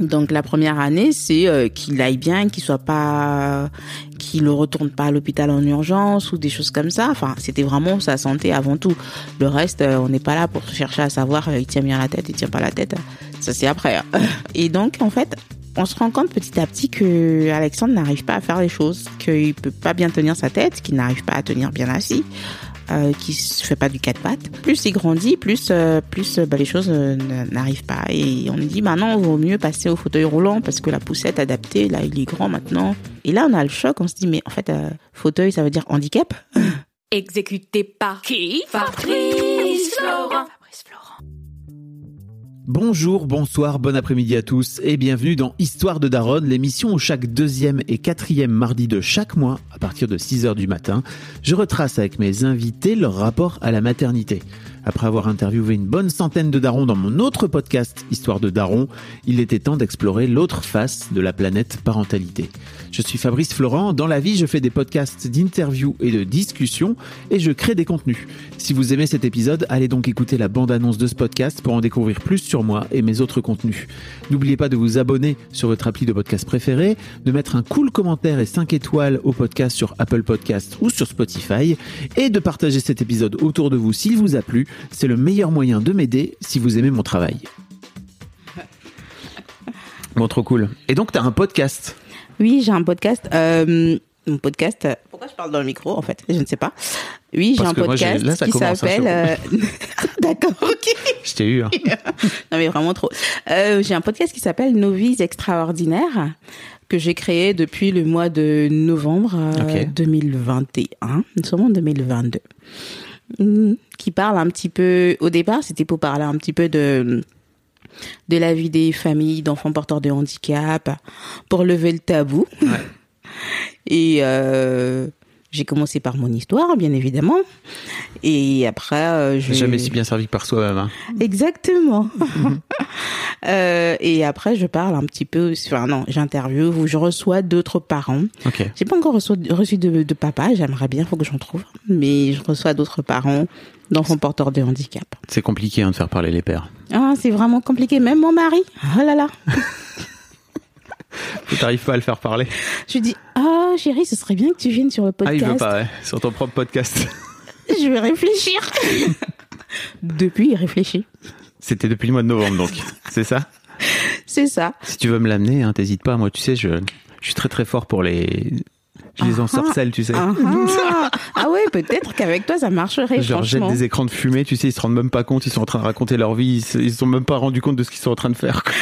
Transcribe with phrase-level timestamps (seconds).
[0.00, 3.68] Donc la première année, c'est euh, qu'il aille bien, qu'il soit pas,
[4.18, 7.08] qu'il ne retourne pas à l'hôpital en urgence ou des choses comme ça.
[7.10, 8.94] Enfin, c'était vraiment sa santé avant tout.
[9.38, 11.98] Le reste, euh, on n'est pas là pour chercher à savoir euh, il tient bien
[11.98, 12.94] la tête, il tient pas la tête.
[13.40, 13.96] Ça c'est après.
[13.96, 14.04] hein.
[14.54, 15.36] Et donc en fait,
[15.76, 19.04] on se rend compte petit à petit que Alexandre n'arrive pas à faire les choses,
[19.18, 22.24] qu'il peut pas bien tenir sa tête, qu'il n'arrive pas à tenir bien assis.
[22.90, 24.50] Euh, qui se fait pas du quatre pattes.
[24.62, 28.02] Plus il grandit, plus euh, plus euh, bah, les choses n'arrivent pas.
[28.08, 31.38] Et on dit maintenant, il vaut mieux passer au fauteuil roulant parce que la poussette
[31.38, 32.96] adaptée, là, il est grand maintenant.
[33.22, 34.00] Et là, on a le choc.
[34.00, 34.72] On se dit mais en fait,
[35.12, 36.34] fauteuil, ça veut dire handicap?
[37.12, 38.64] Exécuté par qui?
[38.66, 40.46] Fabrice Florent.
[42.72, 47.26] Bonjour, bonsoir, bon après-midi à tous et bienvenue dans Histoire de Daronne, l'émission où chaque
[47.26, 51.02] deuxième et quatrième mardi de chaque mois, à partir de 6h du matin,
[51.42, 54.40] je retrace avec mes invités leur rapport à la maternité.
[54.84, 58.86] Après avoir interviewé une bonne centaine de darons dans mon autre podcast Histoire de Daron,
[59.26, 62.50] il était temps d'explorer l'autre face de la planète parentalité.
[62.92, 66.96] Je suis Fabrice Florent, dans la vie je fais des podcasts d'interviews et de discussions
[67.30, 68.26] et je crée des contenus.
[68.58, 71.80] Si vous aimez cet épisode, allez donc écouter la bande-annonce de ce podcast pour en
[71.80, 73.86] découvrir plus sur moi et mes autres contenus.
[74.32, 77.92] N'oubliez pas de vous abonner sur votre appli de podcast préféré, de mettre un cool
[77.92, 81.76] commentaire et 5 étoiles au podcast sur Apple Podcast ou sur Spotify
[82.16, 84.66] et de partager cet épisode autour de vous s'il vous a plu.
[84.90, 87.36] C'est le meilleur moyen de m'aider si vous aimez mon travail.
[90.16, 90.68] Bon, trop cool.
[90.88, 91.99] Et donc, tu un podcast.
[92.40, 93.28] Oui, j'ai un podcast.
[93.34, 94.86] Euh, mon podcast.
[95.10, 96.22] Pourquoi je parle dans le micro en fait?
[96.28, 96.72] Je ne sais pas.
[97.34, 99.02] Oui, j'ai un moi, podcast là, qui hein, s'appelle.
[99.06, 99.36] euh,
[100.20, 100.94] D'accord, ok.
[101.24, 101.62] Je t'ai eu.
[101.62, 101.70] hein.
[102.52, 103.08] non mais vraiment trop.
[103.50, 106.30] Euh, j'ai un podcast qui s'appelle Nos vies extraordinaires
[106.88, 109.92] que j'ai créé depuis le mois de novembre euh, Ok.
[109.94, 111.24] 2021.
[111.36, 112.40] Nous sommes en 2022.
[113.38, 113.76] Mhm.
[113.98, 115.16] Qui parle un petit peu.
[115.20, 117.22] Au départ, c'était pour parler un petit peu de
[118.28, 120.90] de la vie des familles d'enfants porteurs de handicap,
[121.48, 122.46] pour lever le tabou.
[123.86, 125.08] Et euh,
[125.50, 127.38] j'ai commencé par mon histoire, bien évidemment.
[128.22, 129.52] Et après, euh, je...
[129.52, 130.78] Jamais si bien servi que par soi-même.
[130.78, 130.90] hein.
[131.20, 132.08] Exactement.
[133.46, 137.78] Euh, et après, je parle un petit peu, enfin non, j'interviewe ou je reçois d'autres
[137.78, 138.24] parents.
[138.44, 138.70] Ok.
[138.76, 141.64] J'ai pas encore reçu, reçu de, de papa, j'aimerais bien, faut que j'en trouve.
[141.88, 143.46] Mais je reçois d'autres parents
[143.90, 145.04] d'enfants porteurs de handicap.
[145.28, 146.68] C'est compliqué hein, de faire parler les pères.
[146.92, 148.00] Ah, c'est vraiment compliqué.
[148.00, 148.62] Même mon mari,
[148.96, 149.26] oh là là.
[151.58, 152.46] T'arrives pas à le faire parler.
[152.88, 155.40] Je lui dis, ah chérie, ce serait bien que tu viennes sur le Ah, podcast.
[155.42, 155.86] il veut pas, ouais.
[156.04, 157.06] Sur ton propre podcast.
[157.68, 158.60] Je vais réfléchir.
[160.02, 161.04] Depuis, il réfléchit.
[161.60, 162.70] C'était depuis le mois de novembre, donc.
[163.10, 163.46] C'est ça?
[164.26, 164.72] C'est ça.
[164.82, 166.16] Si tu veux me l'amener, hein, t'hésites pas.
[166.16, 166.68] Moi, tu sais, je,
[167.20, 168.54] je suis très très fort pour les.
[169.20, 170.12] Je les Ah, ensorcelle, tu sais.
[170.16, 171.10] Ah, ah.
[171.34, 174.68] Ah ouais, peut-être qu'avec toi, ça marcherait, leur jette des écrans de fumée, tu sais,
[174.68, 176.62] ils se rendent même pas compte, ils sont en train de raconter leur vie, ils
[176.62, 178.62] se, sont même pas rendus compte de ce qu'ils sont en train de faire.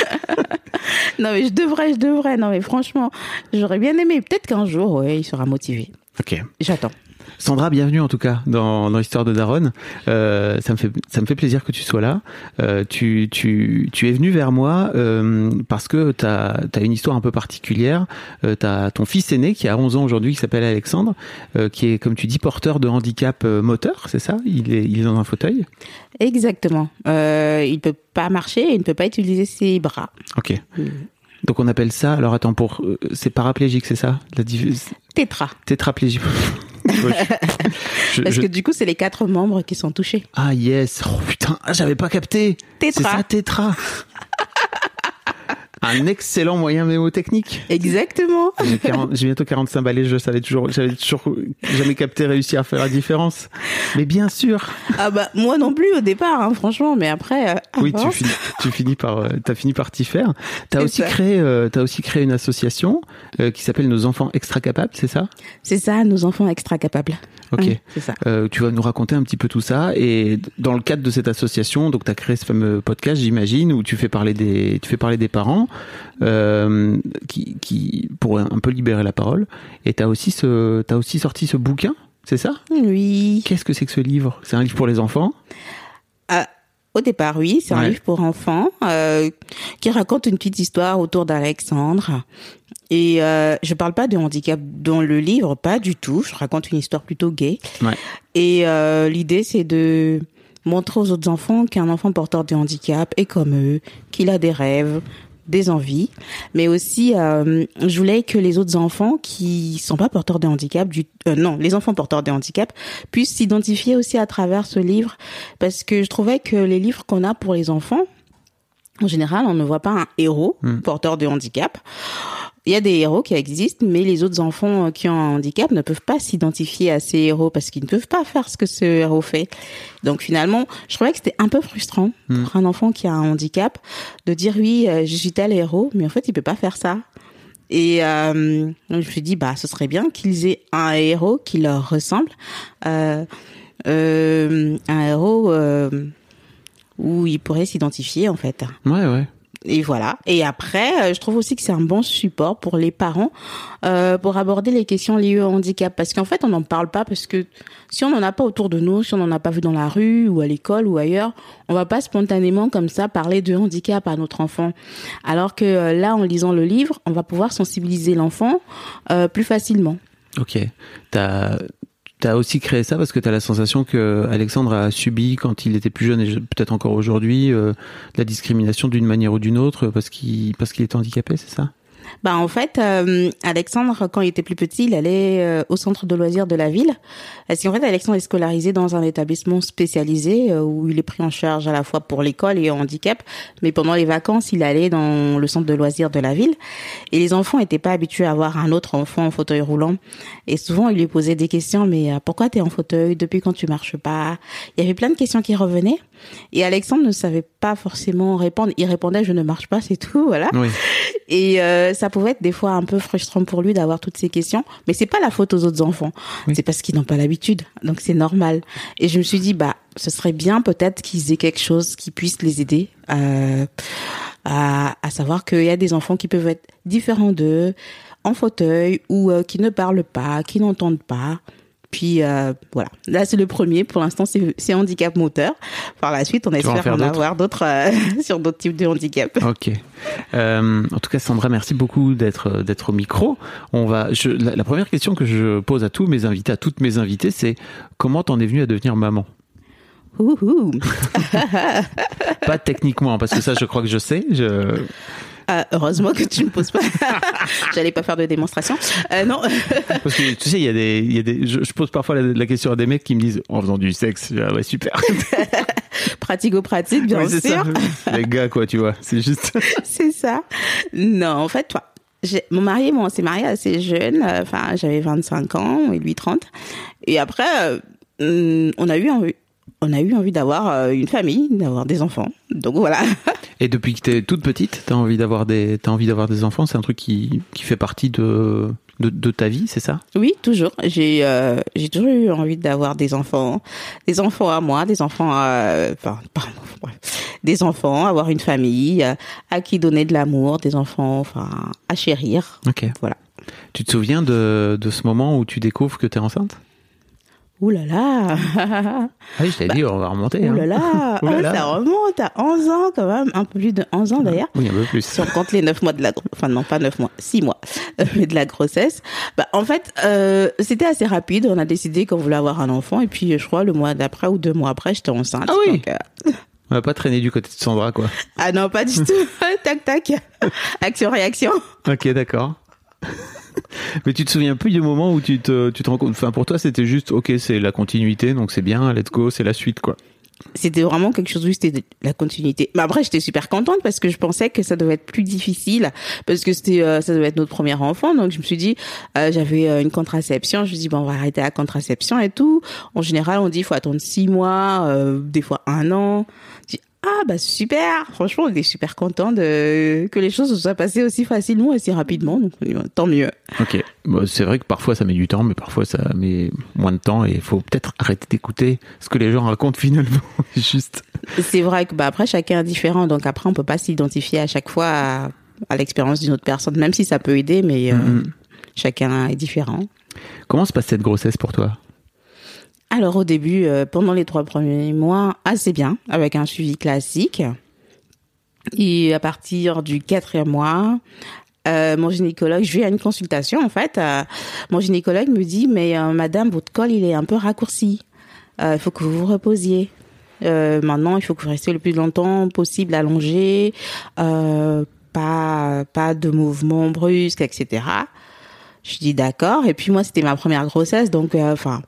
[1.19, 2.37] Non, mais je devrais, je devrais.
[2.37, 3.11] Non, mais franchement,
[3.53, 4.21] j'aurais bien aimé.
[4.21, 5.91] Peut-être qu'un jour, ouais, il sera motivé.
[6.21, 6.41] Ok.
[6.61, 6.93] J'attends.
[7.41, 9.73] Sandra, bienvenue en tout cas dans, dans l'histoire de Daronne.
[10.09, 12.21] Euh, ça me fait ça me fait plaisir que tu sois là.
[12.61, 17.17] Euh, tu, tu, tu es venu vers moi euh, parce que tu as, une histoire
[17.17, 18.07] un peu particulière.
[18.45, 21.15] Euh, tu as ton fils aîné qui a 11 ans aujourd'hui qui s'appelle Alexandre,
[21.73, 24.37] qui est comme tu dis porteur de handicap moteur, c'est ça?
[24.45, 25.65] Il est, il est dans un fauteuil?
[26.19, 26.89] Exactement.
[27.07, 30.11] Il peut pas marcher, il ne peut pas utiliser ses bras.
[30.37, 30.55] Ok.
[31.45, 34.19] Donc on appelle ça, alors attends, pour c'est paraplégique, c'est ça?
[34.37, 34.43] La
[35.15, 35.51] Tétra.
[35.67, 36.21] Tétraplégique.
[38.15, 40.25] Je- Parce je- que du coup, c'est les quatre membres qui sont touchés.
[40.35, 42.57] Ah yes, oh putain, ah, j'avais pas capté.
[42.79, 43.03] Tétra.
[43.11, 43.77] C'est ça, tétra.
[45.89, 47.63] Un excellent moyen mémotechnique.
[47.69, 48.53] Exactement.
[48.65, 51.23] J'ai 40 j'ai bientôt 45 balais, je savais toujours, j'avais toujours
[51.63, 53.49] jamais capté, réussi à faire la différence.
[53.97, 54.69] Mais bien sûr.
[54.99, 57.51] Ah bah moi non plus au départ, hein, franchement, mais après.
[57.51, 58.31] euh, Oui, tu finis,
[58.61, 60.33] tu finis par, euh, t'as fini par t'y faire.
[60.71, 61.09] T'as C'est aussi ça.
[61.09, 63.01] créé, euh, t'as aussi créé une association
[63.41, 65.29] euh, qui s'appelle Nos enfants extra capables, c'est ça?
[65.63, 67.17] C'est ça, nos enfants extra capables.
[67.51, 67.65] Ok.
[67.95, 68.13] C'est ça.
[68.27, 71.11] Euh, tu vas nous raconter un petit peu tout ça et dans le cadre de
[71.11, 74.79] cette association, donc tu as créé ce fameux podcast, j'imagine, où tu fais parler des,
[74.83, 75.67] tu fais parler des parents,
[76.23, 76.97] euh,
[77.29, 79.47] qui, qui pour un peu libérer la parole.
[79.85, 81.95] Et aussi ce, t'as aussi sorti ce bouquin,
[82.25, 82.55] c'est ça?
[82.71, 83.43] Oui.
[83.45, 84.39] Qu'est-ce que c'est que ce livre?
[84.43, 85.33] C'est un livre pour les enfants?
[86.29, 86.49] Ah,
[86.95, 89.31] Au départ, oui, c'est un livre pour enfants euh,
[89.81, 92.23] qui raconte une petite histoire autour d'Alexandre.
[92.91, 96.23] Et euh, je parle pas de handicap dans le livre, pas du tout.
[96.23, 97.59] Je raconte une histoire plutôt gay.
[97.83, 97.95] Ouais.
[98.35, 100.21] Et euh, l'idée, c'est de
[100.65, 103.81] montrer aux autres enfants qu'un enfant porteur de handicap est comme eux,
[104.11, 105.01] qu'il a des rêves,
[105.49, 106.11] des envies,
[106.55, 110.89] mais aussi euh, je voulais que les autres enfants qui sont pas porteurs de handicap,
[110.89, 112.73] du, euh, non, les enfants porteurs de handicap
[113.11, 115.17] puissent s'identifier aussi à travers ce livre,
[115.59, 118.05] parce que je trouvais que les livres qu'on a pour les enfants,
[119.03, 121.79] en général, on ne voit pas un héros porteur de handicap.
[122.69, 125.37] Il y a des héros qui existent, mais les autres enfants euh, qui ont un
[125.37, 128.57] handicap ne peuvent pas s'identifier à ces héros parce qu'ils ne peuvent pas faire ce
[128.57, 129.49] que ce héros fait.
[130.05, 133.33] Donc finalement, je trouvais que c'était un peu frustrant pour un enfant qui a un
[133.33, 133.79] handicap
[134.27, 136.77] de dire oui, euh, je suis tel héros, mais en fait, il peut pas faire
[136.77, 136.99] ça.
[137.71, 141.59] Et euh, je me suis dit, bah, ce serait bien qu'ils aient un héros qui
[141.59, 142.31] leur ressemble,
[142.87, 143.25] euh,
[143.87, 145.53] euh, un héros
[146.99, 148.65] où ils pourraient s'identifier en fait.
[148.85, 149.27] Ouais, ouais.
[149.69, 150.19] Et voilà.
[150.27, 153.31] Et après, euh, je trouve aussi que c'est un bon support pour les parents
[153.85, 155.95] euh, pour aborder les questions liées au handicap.
[155.95, 157.45] Parce qu'en fait, on n'en parle pas parce que
[157.91, 159.73] si on n'en a pas autour de nous, si on n'en a pas vu dans
[159.73, 161.33] la rue ou à l'école ou ailleurs,
[161.69, 164.73] on va pas spontanément comme ça parler de handicap à notre enfant.
[165.23, 168.61] Alors que euh, là, en lisant le livre, on va pouvoir sensibiliser l'enfant
[169.11, 169.99] euh, plus facilement.
[170.39, 170.59] Ok.
[171.11, 171.59] T'as
[172.27, 175.77] as aussi créé ça parce que t'as la sensation que Alexandre a subi quand il
[175.77, 177.73] était plus jeune et peut-être encore aujourd'hui euh,
[178.17, 181.71] la discrimination d'une manière ou d'une autre parce qu'il parce qu'il était handicapé, c'est ça?
[182.23, 186.07] Bah en fait, euh, Alexandre, quand il était plus petit, il allait euh, au centre
[186.07, 186.95] de loisirs de la ville.
[187.47, 191.23] Parce qu'en fait, Alexandre est scolarisé dans un établissement spécialisé euh, où il est pris
[191.23, 193.23] en charge à la fois pour l'école et handicap.
[193.63, 196.55] Mais pendant les vacances, il allait dans le centre de loisirs de la ville.
[197.13, 199.97] Et les enfants n'étaient pas habitués à voir un autre enfant en fauteuil roulant.
[200.47, 203.17] Et souvent, il lui posait des questions, mais euh, pourquoi t'es en fauteuil?
[203.17, 204.39] Depuis quand tu marches pas?
[204.77, 205.99] Il y avait plein de questions qui revenaient.
[206.53, 208.73] Et Alexandre ne savait pas forcément répondre.
[208.77, 210.51] Il répondait, je ne marche pas, c'est tout, voilà.
[210.55, 210.69] Oui.
[211.29, 214.29] Et euh, ça pouvait être des fois un peu frustrant pour lui d'avoir toutes ces
[214.29, 216.13] questions, mais c'est pas la faute aux autres enfants.
[216.47, 216.55] Oui.
[216.55, 218.61] C'est parce qu'ils n'ont pas l'habitude, donc c'est normal.
[218.99, 222.11] Et je me suis dit bah ce serait bien peut-être qu'ils aient quelque chose qui
[222.11, 223.67] puisse les aider euh,
[224.45, 227.75] à, à savoir qu'il y a des enfants qui peuvent être différents d'eux,
[228.25, 231.41] en fauteuil ou euh, qui ne parlent pas, qui n'entendent pas.
[231.91, 233.83] Puis euh, voilà, là c'est le premier.
[233.85, 235.53] Pour l'instant c'est handicap moteur.
[236.01, 237.91] Par la suite on en espère en avoir d'autres euh,
[238.23, 239.39] sur d'autres types de handicap.
[239.43, 239.71] Ok.
[240.35, 243.39] Euh, en tout cas, Sandra, merci beaucoup d'être d'être au micro.
[243.73, 244.13] On va.
[244.13, 246.99] Je, la, la première question que je pose à tous mes invités, à toutes mes
[246.99, 247.55] invitées, c'est
[247.97, 249.25] comment t'en es venue à devenir maman?
[250.19, 250.73] Ouhou.
[252.47, 254.27] Pas techniquement, parce que ça, je crois que je sais.
[254.31, 254.83] Je...
[255.51, 256.81] Ah, heureusement que tu me poses pas.
[257.75, 258.77] J'allais pas faire de démonstration.
[259.13, 259.41] Euh, non.
[260.03, 261.47] Parce que tu sais, il y a des, il y a des.
[261.47, 263.79] Je, je pose parfois la, la question à des mecs qui me disent en faisant
[263.79, 264.33] du sexe.
[264.39, 264.93] Ah ouais, super.
[266.21, 267.41] Pratico-pratique, bien Oui, sûr.
[267.41, 268.17] ça.
[268.17, 268.95] Les gars, quoi, tu vois.
[269.01, 269.53] C'est juste.
[269.85, 270.43] C'est ça.
[270.93, 271.83] Non, en fait, toi.
[272.51, 274.23] Mon mari, bon, on s'est marié assez jeune.
[274.23, 276.41] euh, Enfin, j'avais 25 ans et lui 30.
[277.07, 277.79] Et après, euh,
[278.21, 279.35] hum, on a eu envie,
[279.81, 282.29] on a eu envie d'avoir euh, une famille, d'avoir des enfants.
[282.51, 282.99] Donc voilà.
[283.61, 286.67] Et depuis que t'es toute petite, t'as envie d'avoir des, t'as envie d'avoir des enfants.
[286.67, 290.01] C'est un truc qui, qui fait partie de, de, de ta vie, c'est ça?
[290.15, 290.71] Oui, toujours.
[290.85, 293.61] J'ai euh, j'ai toujours eu envie d'avoir des enfants,
[294.07, 296.99] des enfants à moi, des enfants à, enfin, pardon, bref.
[297.43, 299.15] des enfants, avoir une famille, euh,
[299.51, 301.49] à qui donner de l'amour, des enfants, enfin,
[301.89, 302.61] à chérir.
[302.67, 302.87] Ok.
[303.01, 303.17] Voilà.
[303.73, 306.59] Tu te souviens de, de ce moment où tu découvres que t'es enceinte?
[307.61, 309.09] Ouh là là, Ah
[309.41, 310.49] oui, je t'ai dit, on va remonter.
[310.49, 310.67] ouh là hein.
[310.67, 311.55] là, Ouh là Oh, là.
[311.55, 314.47] ça remonte à 11 ans quand même, un peu plus de 11 ans d'ailleurs.
[314.55, 315.05] Oui, un peu plus.
[315.05, 317.43] Si on compte les 9 mois de la gro- enfin non pas 9 mois, 6
[317.43, 317.59] mois
[318.01, 319.03] euh, mais de la grossesse.
[319.37, 323.01] Bah en fait, euh, c'était assez rapide, on a décidé qu'on voulait avoir un enfant
[323.01, 325.49] et puis je crois le mois d'après ou deux mois après, j'étais enceinte.
[325.49, 325.73] Ah oui.
[325.79, 326.31] Donc, euh,
[326.71, 328.05] On va pas traîner du côté de Sandra, quoi.
[328.37, 329.13] Ah non, pas du tout.
[329.65, 330.13] tac, tac.
[330.81, 331.51] Action, réaction.
[331.89, 332.55] Ok, d'accord.
[334.07, 336.11] Mais tu te souviens plus du moment où tu te, tu te rends compte.
[336.11, 339.45] Enfin, pour toi, c'était juste, ok, c'est la continuité, donc c'est bien, let's go, c'est
[339.45, 339.97] la suite, quoi.
[340.55, 342.71] C'était vraiment quelque chose où c'était la continuité.
[342.75, 345.91] Mais après, j'étais super contente parce que je pensais que ça devait être plus difficile
[346.27, 348.15] parce que c'était, euh, ça devait être notre premier enfant.
[348.15, 348.77] Donc, je me suis dit,
[349.17, 350.61] euh, j'avais euh, une contraception.
[350.61, 352.63] Je me suis dit, bon, on va arrêter la contraception et tout.
[352.95, 356.27] En général, on dit, il faut attendre six mois, euh, des fois un an.
[357.07, 358.07] Ah, bah, super.
[358.13, 361.79] Franchement, on est super content de, que les choses se soient passées aussi facilement et
[361.79, 362.41] si rapidement.
[362.41, 363.31] Donc, euh, tant mieux.
[363.61, 363.83] Ok.
[364.05, 366.97] Bon, c'est vrai que parfois ça met du temps, mais parfois ça met moins de
[366.99, 370.21] temps et il faut peut-être arrêter d'écouter ce que les gens racontent finalement.
[370.57, 371.05] juste.
[371.41, 374.47] C'est vrai que bah après chacun est différent, donc après on peut pas s'identifier à
[374.47, 375.29] chaque fois à,
[375.69, 378.23] à l'expérience d'une autre personne, même si ça peut aider, mais euh,
[378.75, 379.81] chacun est différent.
[380.49, 381.79] Comment se passe cette grossesse pour toi?
[382.91, 387.43] Alors au début, euh, pendant les trois premiers mois, assez bien, avec un suivi classique.
[388.77, 390.99] Et à partir du quatrième mois,
[391.67, 393.99] euh, mon gynécologue, je vais à une consultation en fait.
[393.99, 394.23] euh,
[394.71, 398.01] mon gynécologue me dit mais euh, Madame, votre col il est un peu raccourci.
[398.61, 399.91] Euh, Il faut que vous vous reposiez.
[400.41, 403.75] Maintenant, il faut que vous restiez le plus longtemps possible allongé,
[404.17, 407.83] pas pas de mouvements brusques, etc.
[408.85, 409.67] Je dis d'accord.
[409.67, 411.83] Et puis moi, c'était ma première grossesse, donc enfin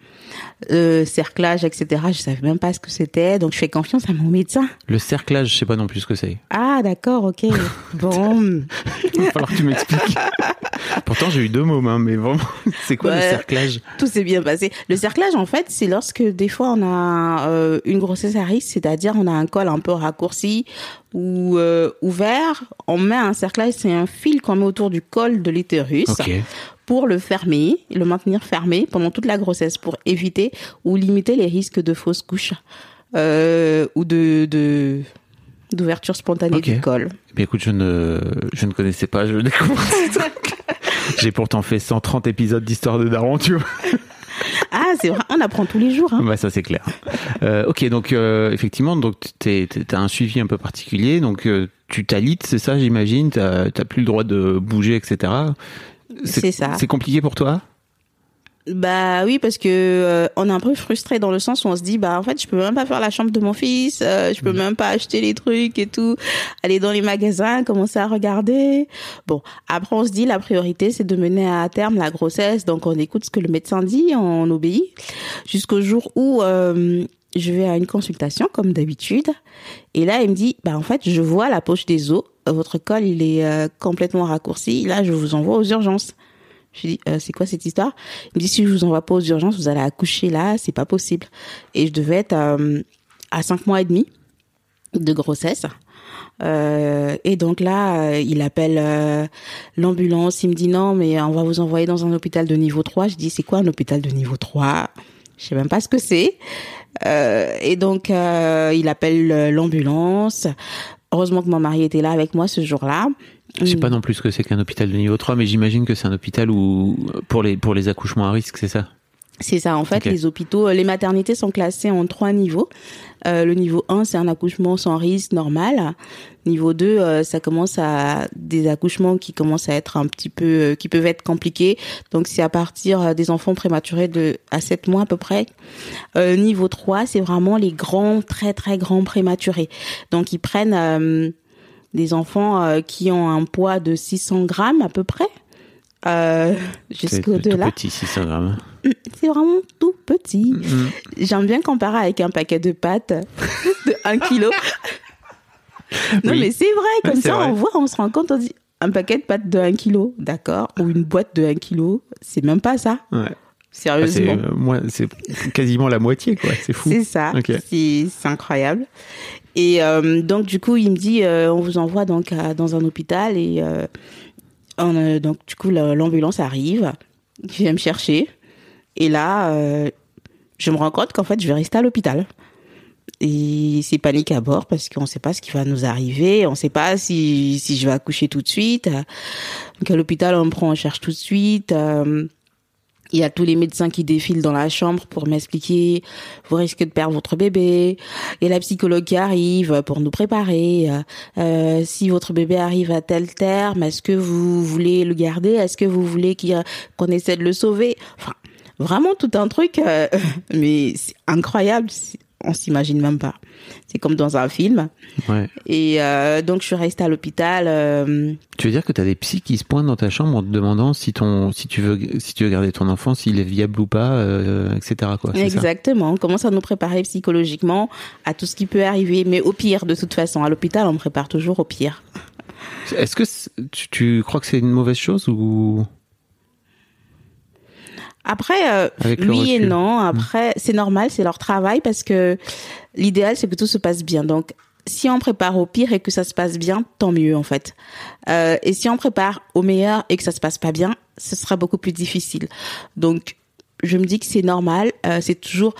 [1.05, 2.03] cerclage, etc.
[2.09, 4.69] Je savais même pas ce que c'était, donc je fais confiance à mon médecin.
[4.89, 6.39] Le cerclage, je sais pas non plus ce que c'est.
[6.51, 7.45] Ah d'accord, ok.
[7.95, 8.63] Bon.
[9.15, 10.17] Il va falloir que tu m'expliques.
[11.05, 12.39] Pourtant, j'ai eu deux mots, hein, mais vraiment,
[12.87, 13.81] c'est quoi le cerclage?
[13.99, 14.71] Tout s'est bien passé.
[14.89, 18.69] Le cerclage, en fait, c'est lorsque des fois on a euh, une grossesse à risque,
[18.73, 20.65] c'est-à-dire on a un col un peu raccourci
[21.13, 22.65] ou euh, ouvert.
[22.87, 26.31] On met un cerclage, c'est un fil qu'on met autour du col de l'utérus Ok.
[26.87, 30.50] pour le fermer, le maintenir fermé pendant toute la grossesse pour éviter
[30.85, 32.55] ou limiter les risques de fausses couches
[33.17, 35.01] euh, ou de de
[35.73, 36.63] d'ouverture spontanée Ok.
[36.65, 37.09] du col.
[37.31, 38.21] Eh bien, écoute, je ne,
[38.53, 39.81] je ne connaissais pas, je découvre.
[41.19, 43.67] J'ai pourtant fait 130 épisodes d'Histoire de Daron, tu vois.
[44.73, 46.13] Ah, c'est vrai, on apprend tous les jours.
[46.13, 46.23] Hein.
[46.25, 46.85] Bah, ça, c'est clair.
[47.43, 51.67] Euh, ok, donc, euh, effectivement, donc, t'es- t'as un suivi un peu particulier, donc, euh,
[51.89, 55.33] tu t'alites, c'est ça, j'imagine, t'as, t'as plus le droit de bouger, etc.
[56.25, 56.75] C'est ça.
[56.79, 57.61] C'est compliqué pour toi?
[58.75, 61.77] Bah oui, parce que euh, on est un peu frustré dans le sens où on
[61.77, 64.01] se dit bah en fait je peux même pas faire la chambre de mon fils,
[64.03, 66.17] euh, je peux même pas acheter les trucs et tout,
[66.63, 68.87] aller dans les magasins, commencer à regarder.
[69.27, 72.87] Bon, après on se dit la priorité c'est de mener à terme la grossesse, donc
[72.87, 74.85] on écoute ce que le médecin dit, on obéit.
[75.47, 79.29] Jusqu'au jour où euh, je vais à une consultation comme d'habitude.
[79.95, 82.79] Et là il me dit bah en fait je vois la poche des os, votre
[82.79, 86.15] col il est euh, complètement raccourci, là je vous envoie aux urgences.
[86.73, 87.93] Je lui dis, euh, c'est quoi cette histoire?
[88.27, 90.73] Il me dit, si je vous envoie pas aux urgences, vous allez accoucher là, c'est
[90.73, 91.27] pas possible.
[91.75, 92.83] Et je devais être euh,
[93.31, 94.07] à cinq mois et demi
[94.95, 95.67] de grossesse.
[96.43, 99.27] Euh, et donc là, euh, il appelle euh,
[99.77, 102.83] l'ambulance, il me dit non, mais on va vous envoyer dans un hôpital de niveau
[102.83, 103.09] 3.
[103.09, 104.89] Je dis, c'est quoi un hôpital de niveau 3
[105.37, 106.39] Je sais même pas ce que c'est.
[107.07, 110.47] Euh, et donc, il appelle l'ambulance.
[111.13, 113.09] Heureusement que mon mari était là avec moi ce jour-là.
[113.59, 115.85] Je sais pas non plus ce que c'est qu'un hôpital de niveau 3, mais j'imagine
[115.85, 116.97] que c'est un hôpital où,
[117.29, 118.89] pour les, pour les accouchements à risque, c'est ça?
[119.43, 122.69] C'est ça, en fait, les hôpitaux, euh, les maternités sont classées en trois niveaux.
[123.27, 125.95] Euh, le niveau 1, c'est un accouchement sans risque normal.
[126.47, 130.45] Niveau 2, euh, ça commence à des accouchements qui commencent à être un petit peu,
[130.45, 131.79] euh, qui peuvent être compliqués.
[132.13, 135.47] Donc, c'est à partir des enfants prématurés de à 7 mois à peu près.
[136.17, 139.69] Niveau 3, c'est vraiment les grands, très très grands prématurés.
[140.11, 141.33] Donc, ils prennent
[141.95, 145.29] des enfants euh, qui ont un poids de 600 grammes à peu près.
[146.07, 146.55] Euh,
[146.91, 148.57] C'est petit, 600 grammes.
[149.19, 150.53] C'est vraiment tout petit.
[150.53, 150.89] Mm.
[151.19, 153.13] J'aime bien comparer avec un paquet de pâtes
[153.87, 154.51] de 1 kilo.
[156.25, 156.41] non, Oui.
[156.41, 157.47] mais c'est vrai, comme ça, vrai.
[157.47, 160.15] on voit, on se rend compte, on dit un paquet de pâtes de 1 kilo,
[160.17, 163.35] d'accord Ou une boîte de 1 kilo, c'est même pas ça, Ouais.
[163.73, 164.37] Ah, sérieusement.
[164.43, 165.09] euh, moi, c'est
[165.53, 166.51] quasiment la moitié, quoi.
[166.63, 166.91] C'est fou.
[166.91, 167.33] C'est ça,
[167.69, 168.87] c'est incroyable.
[169.57, 172.75] Et euh, donc du coup, il me dit, euh, on vous envoie donc à- dans
[172.77, 173.87] un hôpital et euh,
[174.79, 176.93] on, euh, donc du coup la- l'ambulance arrive,
[177.49, 178.29] qui vient me chercher.
[178.97, 179.91] Et là, euh,
[180.59, 182.27] je me rends compte qu'en fait, je vais rester à l'hôpital.
[183.21, 186.47] Et c'est panique à bord parce qu'on ne sait pas ce qui va nous arriver,
[186.47, 188.89] on ne sait pas si, si je vais accoucher tout de suite.
[188.89, 191.73] Donc à l'hôpital, on me prend en charge tout de suite.
[193.13, 196.03] Il y a tous les médecins qui défilent dans la chambre pour m'expliquer,
[196.49, 197.97] vous risquez de perdre votre bébé.
[198.43, 200.91] A la psychologue qui arrive pour nous préparer.
[200.91, 201.03] Euh,
[201.39, 205.51] euh, si votre bébé arrive à tel terme, est-ce que vous voulez le garder?
[205.51, 206.37] Est-ce que vous voulez
[206.97, 207.97] qu'on essaie de le sauver?
[208.19, 208.33] Enfin,
[208.79, 210.09] vraiment tout un truc, euh,
[210.55, 211.91] mais c'est incroyable.
[212.43, 213.35] On s'imagine même pas.
[213.87, 214.89] C'est comme dans un film.
[215.29, 215.49] Ouais.
[215.67, 217.65] Et euh, donc je suis restée à l'hôpital.
[217.69, 220.43] euh, Tu veux dire que t'as des psys qui se pointent dans ta chambre en
[220.43, 223.45] te demandant si ton, si tu veux, si tu veux garder ton enfant, s'il est
[223.45, 225.13] viable ou pas, euh, etc.
[225.21, 225.33] Quoi.
[225.35, 225.57] c'est ça?
[225.57, 226.13] Exactement.
[226.13, 227.91] On commence à nous préparer psychologiquement
[228.25, 230.43] à tout ce qui peut arriver, mais au pire, de toute façon.
[230.43, 232.03] À l'hôpital, on me prépare toujours au pire.
[232.97, 233.25] Est-ce que
[233.71, 235.85] tu, tu crois que c'est une mauvaise chose ou?
[238.25, 238.89] Après, euh,
[239.21, 239.99] oui et non.
[239.99, 242.37] Après, c'est normal, c'est leur travail parce que
[242.95, 244.25] l'idéal, c'est que tout se passe bien.
[244.25, 244.53] Donc,
[244.87, 247.75] si on prépare au pire et que ça se passe bien, tant mieux en fait.
[248.29, 251.37] Euh, et si on prépare au meilleur et que ça se passe pas bien, ce
[251.37, 252.49] sera beaucoup plus difficile.
[252.97, 253.37] Donc,
[253.83, 254.93] je me dis que c'est normal.
[255.07, 255.75] euh, c'est toujours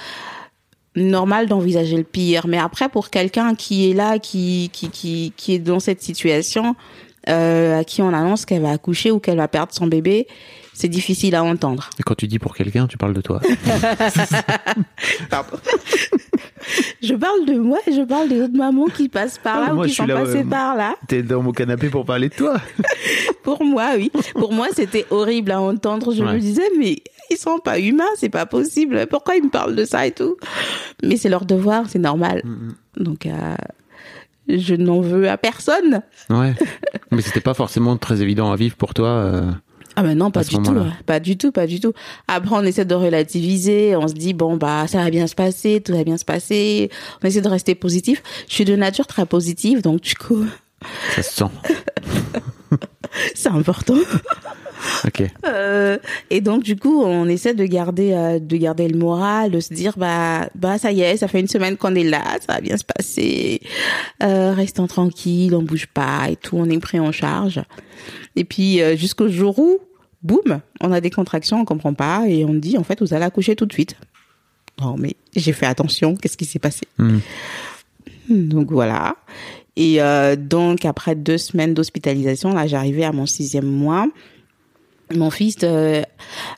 [0.97, 2.47] normal d'envisager le pire.
[2.47, 6.75] Mais après, pour quelqu'un qui est là, qui qui qui qui est dans cette situation,
[7.29, 10.27] euh, à qui on annonce qu'elle va accoucher ou qu'elle va perdre son bébé,
[10.81, 11.91] c'est difficile à entendre.
[11.99, 13.41] Et quand tu dis pour quelqu'un, tu parles de toi.
[15.31, 15.57] Pardon.
[17.03, 19.75] je parle de moi et je parle des autres mamans qui passent par là Ah,
[19.75, 20.45] moi, ou qui sont là, passées ouais.
[20.45, 20.95] par là.
[21.09, 22.57] T'es dans mon canapé pour parler de toi.
[23.43, 24.13] Pour moi, oui.
[24.35, 26.13] Pour moi, c'était horrible à entendre.
[26.13, 26.35] Je Ouais.
[26.35, 26.99] me disais, mais
[27.31, 29.07] ils sont pas humains, c'est pas possible.
[29.09, 30.37] Pourquoi ils me parlent de ça et tout?
[31.03, 32.43] Mais c'est leur devoir, c'est normal.
[32.99, 33.55] Donc, euh,
[34.47, 36.03] je n'en veux à personne.
[36.29, 36.55] Ouais.
[37.11, 39.09] Mais c'était pas forcément très évident à vivre pour toi.
[39.09, 39.51] euh.
[39.97, 40.75] Ah ben non, pas du tout,
[41.07, 41.93] pas du tout, pas du tout.
[42.29, 45.81] Après, on essaie de relativiser, on se dit bon bah ça va bien se passer,
[45.85, 46.91] tout va bien se passer.
[47.23, 48.23] On essaie de rester positif.
[48.49, 50.45] Je suis de nature très positive, donc du coup,
[51.15, 51.51] Ça se sent.
[53.35, 53.95] c'est important.
[55.07, 55.23] Ok.
[55.47, 55.99] Euh,
[56.31, 59.73] et donc du coup, on essaie de garder euh, de garder le moral, de se
[59.73, 62.61] dire bah bah ça y est, ça fait une semaine qu'on est là, ça va
[62.61, 63.61] bien se passer.
[64.23, 67.61] Euh, restons tranquille, on bouge pas et tout, on est pris en charge.
[68.37, 69.79] Et puis jusqu'au jour où
[70.23, 73.25] boum, on a des contractions, on comprend pas et on dit en fait vous allez
[73.25, 73.97] accoucher tout de suite.
[74.83, 77.19] Oh mais j'ai fait attention, qu'est-ce qui s'est passé Hmm.
[78.29, 79.17] Donc voilà.
[79.77, 79.99] Et
[80.37, 84.07] donc après deux semaines d'hospitalisation, là j'arrivais à mon sixième mois.
[85.15, 86.03] Mon fils euh,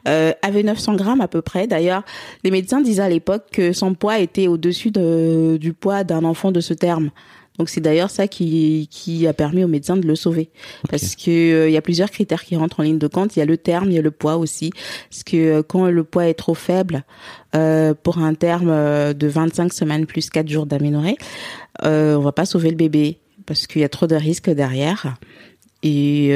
[0.09, 1.67] euh, avait 900 grammes à peu près.
[1.67, 2.03] D'ailleurs,
[2.45, 6.53] les médecins disaient à l'époque que son poids était au-dessus de, du poids d'un enfant
[6.53, 7.11] de ce terme.
[7.59, 10.51] Donc c'est d'ailleurs ça qui, qui a permis aux médecins de le sauver.
[10.89, 13.37] Parce que euh, il y a plusieurs critères qui rentrent en ligne de compte.
[13.37, 14.71] Il y a le terme, il y a le poids aussi.
[15.11, 17.05] Parce que euh, quand le poids est trop faible,
[17.55, 21.19] euh, pour un terme euh, de 25 semaines plus 4 jours d'aménorrhée,
[21.85, 23.19] euh, on va pas sauver le bébé.
[23.45, 25.17] Parce qu'il y a trop de risques derrière.
[25.83, 26.33] Et...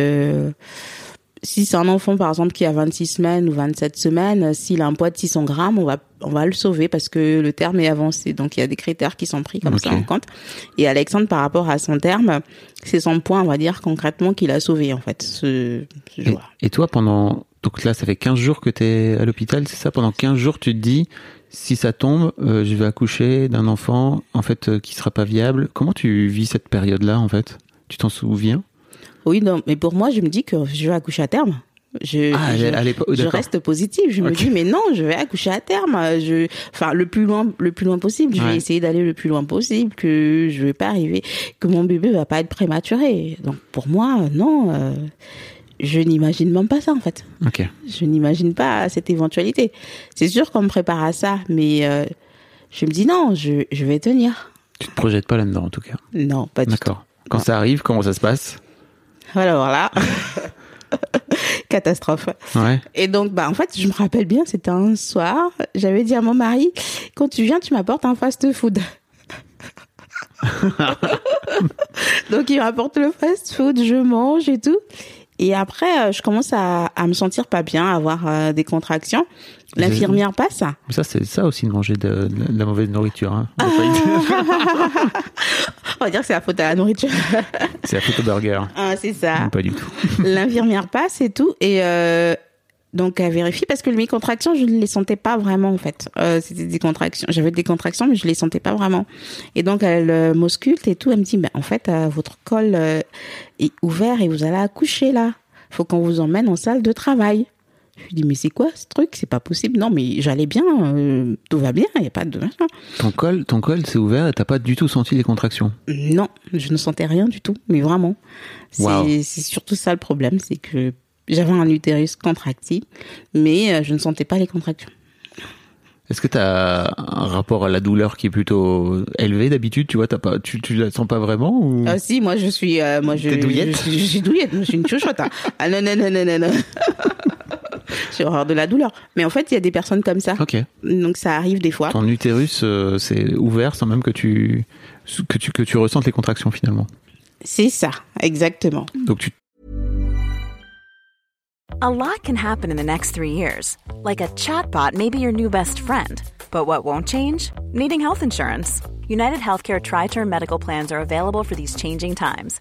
[1.43, 4.81] Si c'est un enfant par exemple qui a 26 semaines ou 27 semaines, euh, s'il
[4.83, 7.53] a un poids de 600 grammes, on va on va le sauver parce que le
[7.53, 8.33] terme est avancé.
[8.33, 10.25] Donc il y a des critères qui sont pris comme ça en compte.
[10.79, 12.41] Et Alexandre par rapport à son terme,
[12.83, 16.25] c'est son poids, on va dire concrètement qu'il a sauvé en fait ce, ce Et,
[16.25, 16.41] jour.
[16.63, 17.45] et toi, pendant.
[17.63, 19.91] Donc là, ça fait 15 jours que t'es à l'hôpital, c'est ça?
[19.91, 21.09] Pendant 15 jours, tu te dis,
[21.51, 25.25] si ça tombe, euh, je vais accoucher d'un enfant, en fait, euh, qui sera pas
[25.25, 25.69] viable.
[25.75, 27.59] Comment tu vis cette période-là, en fait?
[27.89, 28.63] Tu t'en souviens?
[29.27, 31.61] Oui, non, mais pour moi, je me dis que je vais accoucher à terme.
[32.03, 34.11] Je, Ah, je, je reste positive.
[34.11, 35.97] Je me dis, mais non, je vais accoucher à terme.
[36.21, 38.35] Je, enfin, le plus loin, le plus loin possible.
[38.37, 39.95] Je vais essayer d'aller le plus loin possible.
[39.95, 41.23] Que je vais pas arriver,
[41.59, 43.39] que mon bébé va pas être prématuré.
[43.43, 44.93] Donc, pour moi, non, euh,
[45.81, 47.25] je n'imagine même pas ça, en fait.
[47.47, 47.67] Ok.
[47.89, 49.73] Je n'imagine pas cette éventualité.
[50.15, 52.05] C'est sûr qu'on me prépare à ça, mais euh,
[52.71, 54.53] je me dis non, je, je vais tenir.
[54.79, 55.97] Tu te projettes pas là-dedans, en tout cas.
[56.13, 56.79] Non, pas du tout.
[56.79, 57.07] D'accord.
[57.31, 58.59] Quand ça arrive, comment ça se passe?
[59.37, 59.91] Alors là,
[61.69, 62.29] catastrophe.
[62.55, 62.81] Ouais.
[62.95, 66.23] Et donc, bah, en fait, je me rappelle bien, c'était un soir, j'avais dit à
[66.23, 66.73] mon mari,
[67.15, 68.79] quand tu viens, tu m'apportes un fast-food.
[72.31, 74.79] donc, il m'apporte le fast-food, je mange et tout.
[75.39, 78.65] Et après, euh, je commence à, à me sentir pas bien, à avoir euh, des
[78.65, 79.27] contractions.
[79.77, 80.63] L'infirmière passe.
[80.63, 83.33] Mais ça, c'est ça aussi de manger de, de la mauvaise nourriture.
[83.33, 83.49] Hein.
[83.59, 83.67] Ah.
[86.01, 87.09] On va dire que c'est la faute à la nourriture.
[87.85, 88.61] c'est la photo burger.
[88.77, 89.49] ah, c'est ça.
[89.51, 89.87] Pas du tout.
[90.25, 91.55] L'infirmière passe et tout.
[91.61, 92.35] Et euh,
[92.93, 96.09] donc, elle vérifie parce que mes contractions, je ne les sentais pas vraiment, en fait.
[96.19, 97.27] Euh, C'était des contractions.
[97.31, 99.07] J'avais des contractions, mais je les sentais pas vraiment.
[99.55, 101.11] Et donc, elle euh, m'ausculte et tout.
[101.13, 105.13] Elle me dit, mais en fait, euh, votre col est ouvert et vous allez accoucher
[105.13, 105.33] là.
[105.71, 107.47] Faut qu'on vous emmène en salle de travail.
[107.97, 109.11] Je lui dis, mais c'est quoi ce truc?
[109.15, 109.79] C'est pas possible.
[109.79, 110.63] Non, mais j'allais bien.
[110.95, 111.87] euh, tout va bien.
[111.97, 112.39] Il n'y a pas de...
[112.99, 115.73] Ton col, ton col s'est ouvert et t'as pas du tout senti les contractions?
[115.89, 118.15] Non, je ne sentais rien du tout, mais vraiment.
[118.71, 119.07] C'est Wow.
[119.23, 120.93] surtout ça le problème, c'est que
[121.29, 122.85] j'avais un utérus contractile,
[123.35, 124.91] mais euh, je ne sentais pas les contractions.
[126.09, 129.89] Est-ce que t'as un rapport à la douleur qui est plutôt élevé d'habitude?
[129.89, 131.85] Tu vois, t'as pas, tu, tu la sens pas vraiment ou?
[131.89, 133.73] Ah si, moi je suis, euh, moi je, douillette?
[133.73, 135.19] je, suis, je suis douillette, je suis une chouchotte.
[135.19, 135.31] hein.
[135.59, 136.51] Ah non non non non non non.
[138.17, 138.93] J'ai horreur de la douleur.
[139.17, 140.57] Mais en fait, il y a des personnes comme ça, Ok.
[140.83, 141.91] donc ça arrive des fois.
[141.91, 144.65] Ton utérus euh, s'est ouvert sans même que tu
[145.29, 146.87] que tu que tu ressentes les contractions finalement.
[147.45, 148.87] C'est ça, exactement.
[149.07, 149.31] Donc tu
[151.83, 153.77] A lot can happen in the next three years.
[154.03, 156.23] Like a chatbot may be your new best friend.
[156.51, 157.51] But what won't change?
[157.75, 158.81] Needing health insurance.
[159.09, 162.61] United Healthcare Tri Term Medical Plans are available for these changing times.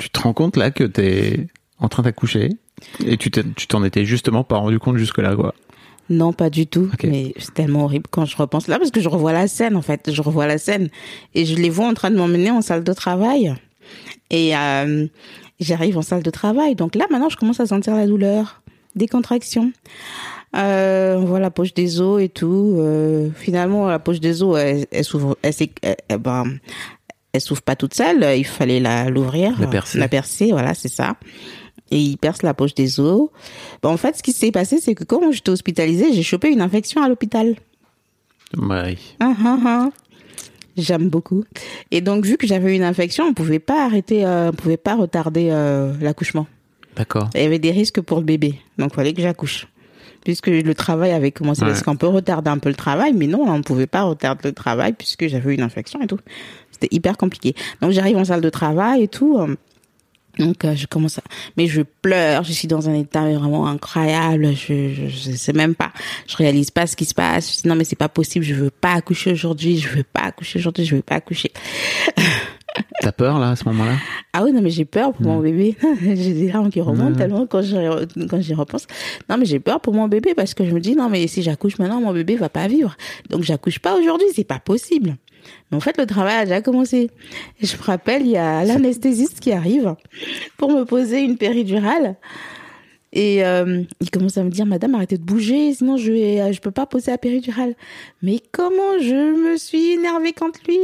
[0.00, 2.48] Tu te rends compte là que t'es en train d'accoucher
[3.04, 5.54] et tu t'en étais justement pas rendu compte jusque-là, quoi.
[6.08, 6.90] Non, pas du tout.
[7.04, 9.82] Mais c'est tellement horrible quand je repense là parce que je revois la scène en
[9.82, 10.10] fait.
[10.10, 10.88] Je revois la scène
[11.34, 13.54] et je les vois en train de m'emmener en salle de travail.
[14.30, 15.06] Et euh,
[15.60, 16.74] j'arrive en salle de travail.
[16.74, 18.62] Donc là, maintenant, je commence à sentir la douleur,
[18.96, 19.70] des contractions.
[20.56, 22.74] Euh, on voit la poche des os et tout.
[22.78, 25.52] Euh, finalement, la poche des os, elle, elle s'ouvre, elle,
[26.08, 26.44] elle- ben,
[27.32, 28.24] elle s'ouvre pas toute seule.
[28.36, 29.98] Il fallait la l'ouvrir, La percer.
[29.98, 30.50] la percer.
[30.52, 31.16] Voilà, c'est ça.
[31.92, 33.28] Et il perce la poche des os.
[33.82, 36.60] Ben, en fait, ce qui s'est passé, c'est que quand j'étais hospitalisée, j'ai chopé une
[36.60, 37.56] infection à l'hôpital.
[38.56, 38.96] Ouais.
[39.20, 39.88] Ah, ah, ah.
[40.76, 41.44] J'aime beaucoup.
[41.90, 44.94] Et donc, vu que j'avais une infection, on pouvait pas arrêter, euh, on pouvait pas
[44.96, 46.46] retarder euh, l'accouchement.
[46.96, 47.28] D'accord.
[47.34, 49.66] Il y avait des risques pour le bébé, donc il fallait que j'accouche.
[50.24, 51.68] Puisque le travail avait commencé, Ouais.
[51.68, 54.48] parce qu'on peut retarder un peu le travail, mais non, on ne pouvait pas retarder
[54.48, 56.18] le travail puisque j'avais une infection et tout.
[56.80, 57.54] C'était hyper compliqué.
[57.80, 59.38] Donc j'arrive en salle de travail et tout.
[59.38, 59.54] euh,
[60.38, 61.22] Donc euh, je commence à...
[61.56, 65.74] Mais je pleure, je suis dans un état vraiment incroyable, je, je, je sais même
[65.74, 65.92] pas,
[66.26, 67.56] je réalise pas ce qui se passe.
[67.56, 70.22] Je dis, non mais c'est pas possible, je veux pas accoucher aujourd'hui, je veux pas
[70.22, 71.52] accoucher aujourd'hui, je veux pas accoucher.
[73.00, 73.94] T'as peur là à ce moment-là?
[74.32, 75.76] Ah oui, non, mais j'ai peur pour mon bébé.
[76.02, 77.76] j'ai des larmes qui remontent tellement quand j'y
[78.28, 78.86] quand j'y repense.
[79.28, 81.42] Non, mais j'ai peur pour mon bébé parce que je me dis, non, mais si
[81.42, 82.96] j'accouche maintenant, mon bébé va pas vivre.
[83.28, 85.16] Donc, j'accouche pas aujourd'hui, c'est pas possible.
[85.70, 87.10] Mais en fait, le travail a déjà commencé.
[87.60, 89.94] Et je me rappelle, il y a l'anesthésiste qui arrive
[90.56, 92.16] pour me poser une péridurale.
[93.12, 96.52] Et euh, il commence à me dire, Madame, arrêtez de bouger, sinon je vais, euh,
[96.52, 97.74] je peux pas poser la péridurale.
[98.22, 100.78] Mais comment je me suis énervée contre lui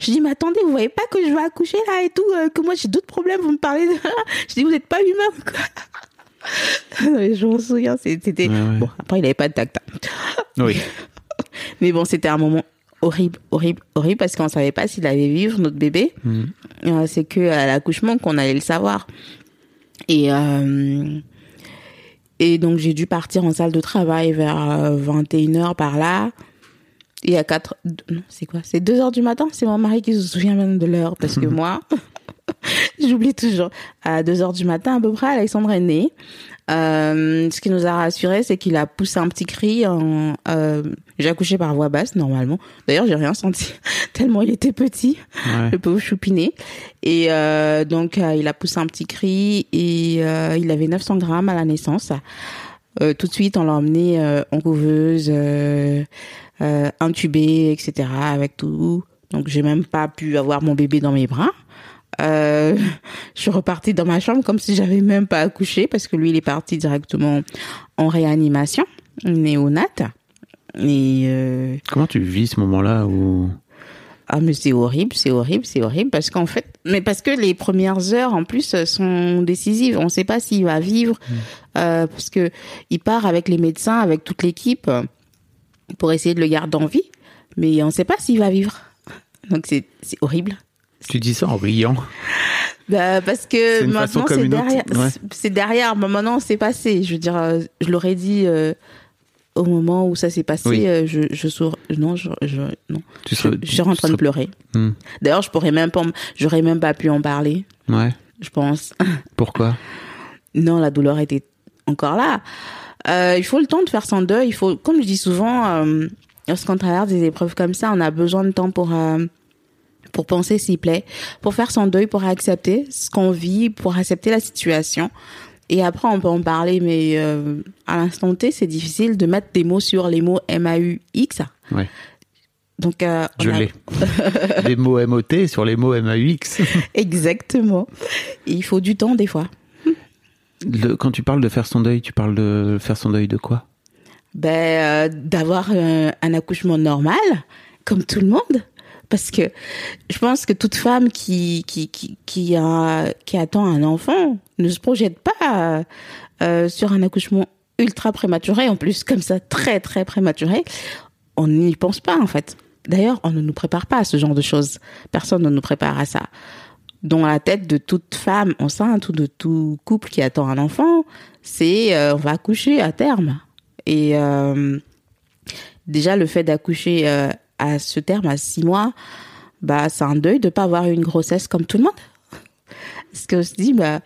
[0.00, 2.48] Je dis, mais attendez, vous voyez pas que je vais accoucher là et tout, euh,
[2.48, 3.92] que moi j'ai d'autres problèmes, vous me parlez de...
[4.48, 5.60] Je dis, vous n'êtes pas humain quoi
[7.34, 8.48] Je me souviens, c'était...
[8.48, 8.78] Ouais, ouais.
[8.78, 9.76] Bon, après, il avait pas de tact.
[9.78, 10.64] hein.
[10.64, 10.76] Oui.
[11.80, 12.62] Mais bon, c'était un moment
[13.02, 16.14] horrible, horrible, horrible, parce qu'on savait pas s'il allait vivre, notre bébé.
[16.86, 19.06] Euh, c'est que à l'accouchement qu'on allait le savoir.
[20.08, 21.18] Et, euh,
[22.38, 24.56] et donc, j'ai dû partir en salle de travail vers
[24.96, 26.30] 21h par là.
[27.24, 27.76] Et à 4...
[28.10, 28.60] Non, c'est quoi?
[28.62, 29.48] C'est 2 heures du matin?
[29.52, 31.80] C'est mon mari qui se souvient même de l'heure, parce que moi...
[33.00, 33.70] J'oublie toujours.
[34.02, 36.12] À 2 heures du matin, à peu près, Alexandre est né.
[36.70, 39.86] Euh, ce qui nous a rassuré, c'est qu'il a poussé un petit cri.
[39.86, 40.82] En, euh,
[41.18, 42.58] j'ai accouché par voix basse normalement.
[42.86, 43.72] D'ailleurs, j'ai rien senti
[44.12, 45.70] tellement il était petit, Ouais.
[45.72, 46.52] le pauvre choupinet.
[47.02, 51.54] Et euh, donc, il a poussé un petit cri et il avait 900 grammes à
[51.54, 52.12] la naissance.
[53.00, 55.32] Tout de suite, on l'a emmené en couveuse,
[57.00, 58.08] intubé, etc.
[58.34, 59.04] Avec tout.
[59.30, 61.50] Donc, j'ai même pas pu avoir mon bébé dans mes bras.
[62.20, 62.76] Euh,
[63.34, 66.30] je suis repartie dans ma chambre comme si j'avais même pas accouché parce que lui
[66.30, 67.42] il est parti directement
[67.96, 68.84] en réanimation
[69.24, 70.02] néonate.
[70.78, 73.50] Et euh, Comment tu vis ce moment-là où
[74.30, 77.54] ah mais c'est horrible c'est horrible c'est horrible parce qu'en fait mais parce que les
[77.54, 79.98] premières heures en plus sont décisives.
[79.98, 81.18] On sait pas s'il va vivre
[81.78, 82.50] euh, parce que
[82.90, 84.90] il part avec les médecins avec toute l'équipe
[85.96, 87.10] pour essayer de le garder en vie.
[87.56, 88.78] Mais on sait pas s'il va vivre.
[89.50, 89.86] Donc c'est
[90.20, 90.58] horrible
[91.08, 91.96] tu dis ça en riant
[92.88, 95.08] Bah, parce que maintenant c'est derrière, ouais.
[95.32, 95.96] c'est- derrière.
[95.96, 97.02] Mais maintenant c'est passé.
[97.02, 98.72] Je veux dire, euh, je l'aurais dit euh,
[99.54, 100.68] au moment où ça s'est passé.
[100.68, 100.86] Oui.
[100.88, 103.02] euh, je, je sourd, non, je, je non.
[103.26, 104.48] Tu je, serais- je suis en train de pleurer.
[104.74, 104.90] Hmm.
[105.22, 106.02] D'ailleurs, je pourrais même pas,
[106.36, 107.64] j'aurais même pas pu en parler.
[107.88, 108.14] Ouais.
[108.40, 108.92] Je pense.
[109.36, 109.76] Pourquoi?
[110.54, 111.44] Non, la douleur était
[111.86, 112.40] encore là.
[113.08, 114.48] Euh, il faut le temps de faire son deuil.
[114.48, 115.84] Il faut, comme je dis souvent,
[116.48, 118.90] lorsqu'on traverse des épreuves comme ça, on a besoin de temps pour
[120.18, 121.04] pour penser s'il plaît,
[121.42, 125.12] pour faire son deuil, pour accepter ce qu'on vit, pour accepter la situation.
[125.68, 129.46] Et après, on peut en parler, mais euh, à l'instant T, c'est difficile de mettre
[129.54, 131.38] des mots sur les mots M-A-U-X.
[131.70, 131.88] Ouais.
[132.80, 133.70] Donc, euh, Je a- l'ai.
[134.66, 136.62] les mots MOT sur les mots MAUX.
[136.94, 137.86] Exactement.
[138.48, 139.46] Et il faut du temps, des fois.
[140.66, 143.36] Le- quand tu parles de faire son deuil, tu parles de faire son deuil de
[143.36, 143.66] quoi?
[144.34, 147.14] Ben, euh, d'avoir un, un accouchement normal,
[147.84, 148.64] comme tout le monde.
[149.08, 149.50] Parce que
[150.10, 155.18] je pense que toute femme qui, qui, qui, qui, attend un enfant ne se projette
[155.18, 155.84] pas
[156.42, 157.46] euh, sur un accouchement
[157.78, 160.62] ultra prématuré, en plus comme ça, très très prématuré.
[161.36, 162.56] On n'y pense pas en fait.
[162.86, 164.78] D'ailleurs, on ne nous prépare pas à ce genre de choses.
[165.10, 166.22] Personne ne nous prépare à ça.
[167.02, 171.04] Dans la tête de toute femme enceinte ou de tout couple qui attend un enfant,
[171.42, 173.40] c'est euh, on va accoucher à terme.
[173.86, 174.78] Et euh,
[175.86, 178.92] déjà, le fait d'accoucher euh, à ce terme, à six mois,
[179.62, 181.92] bah c'est un deuil de pas avoir eu une grossesse comme tout le monde.
[183.12, 184.00] Parce que on se dit bah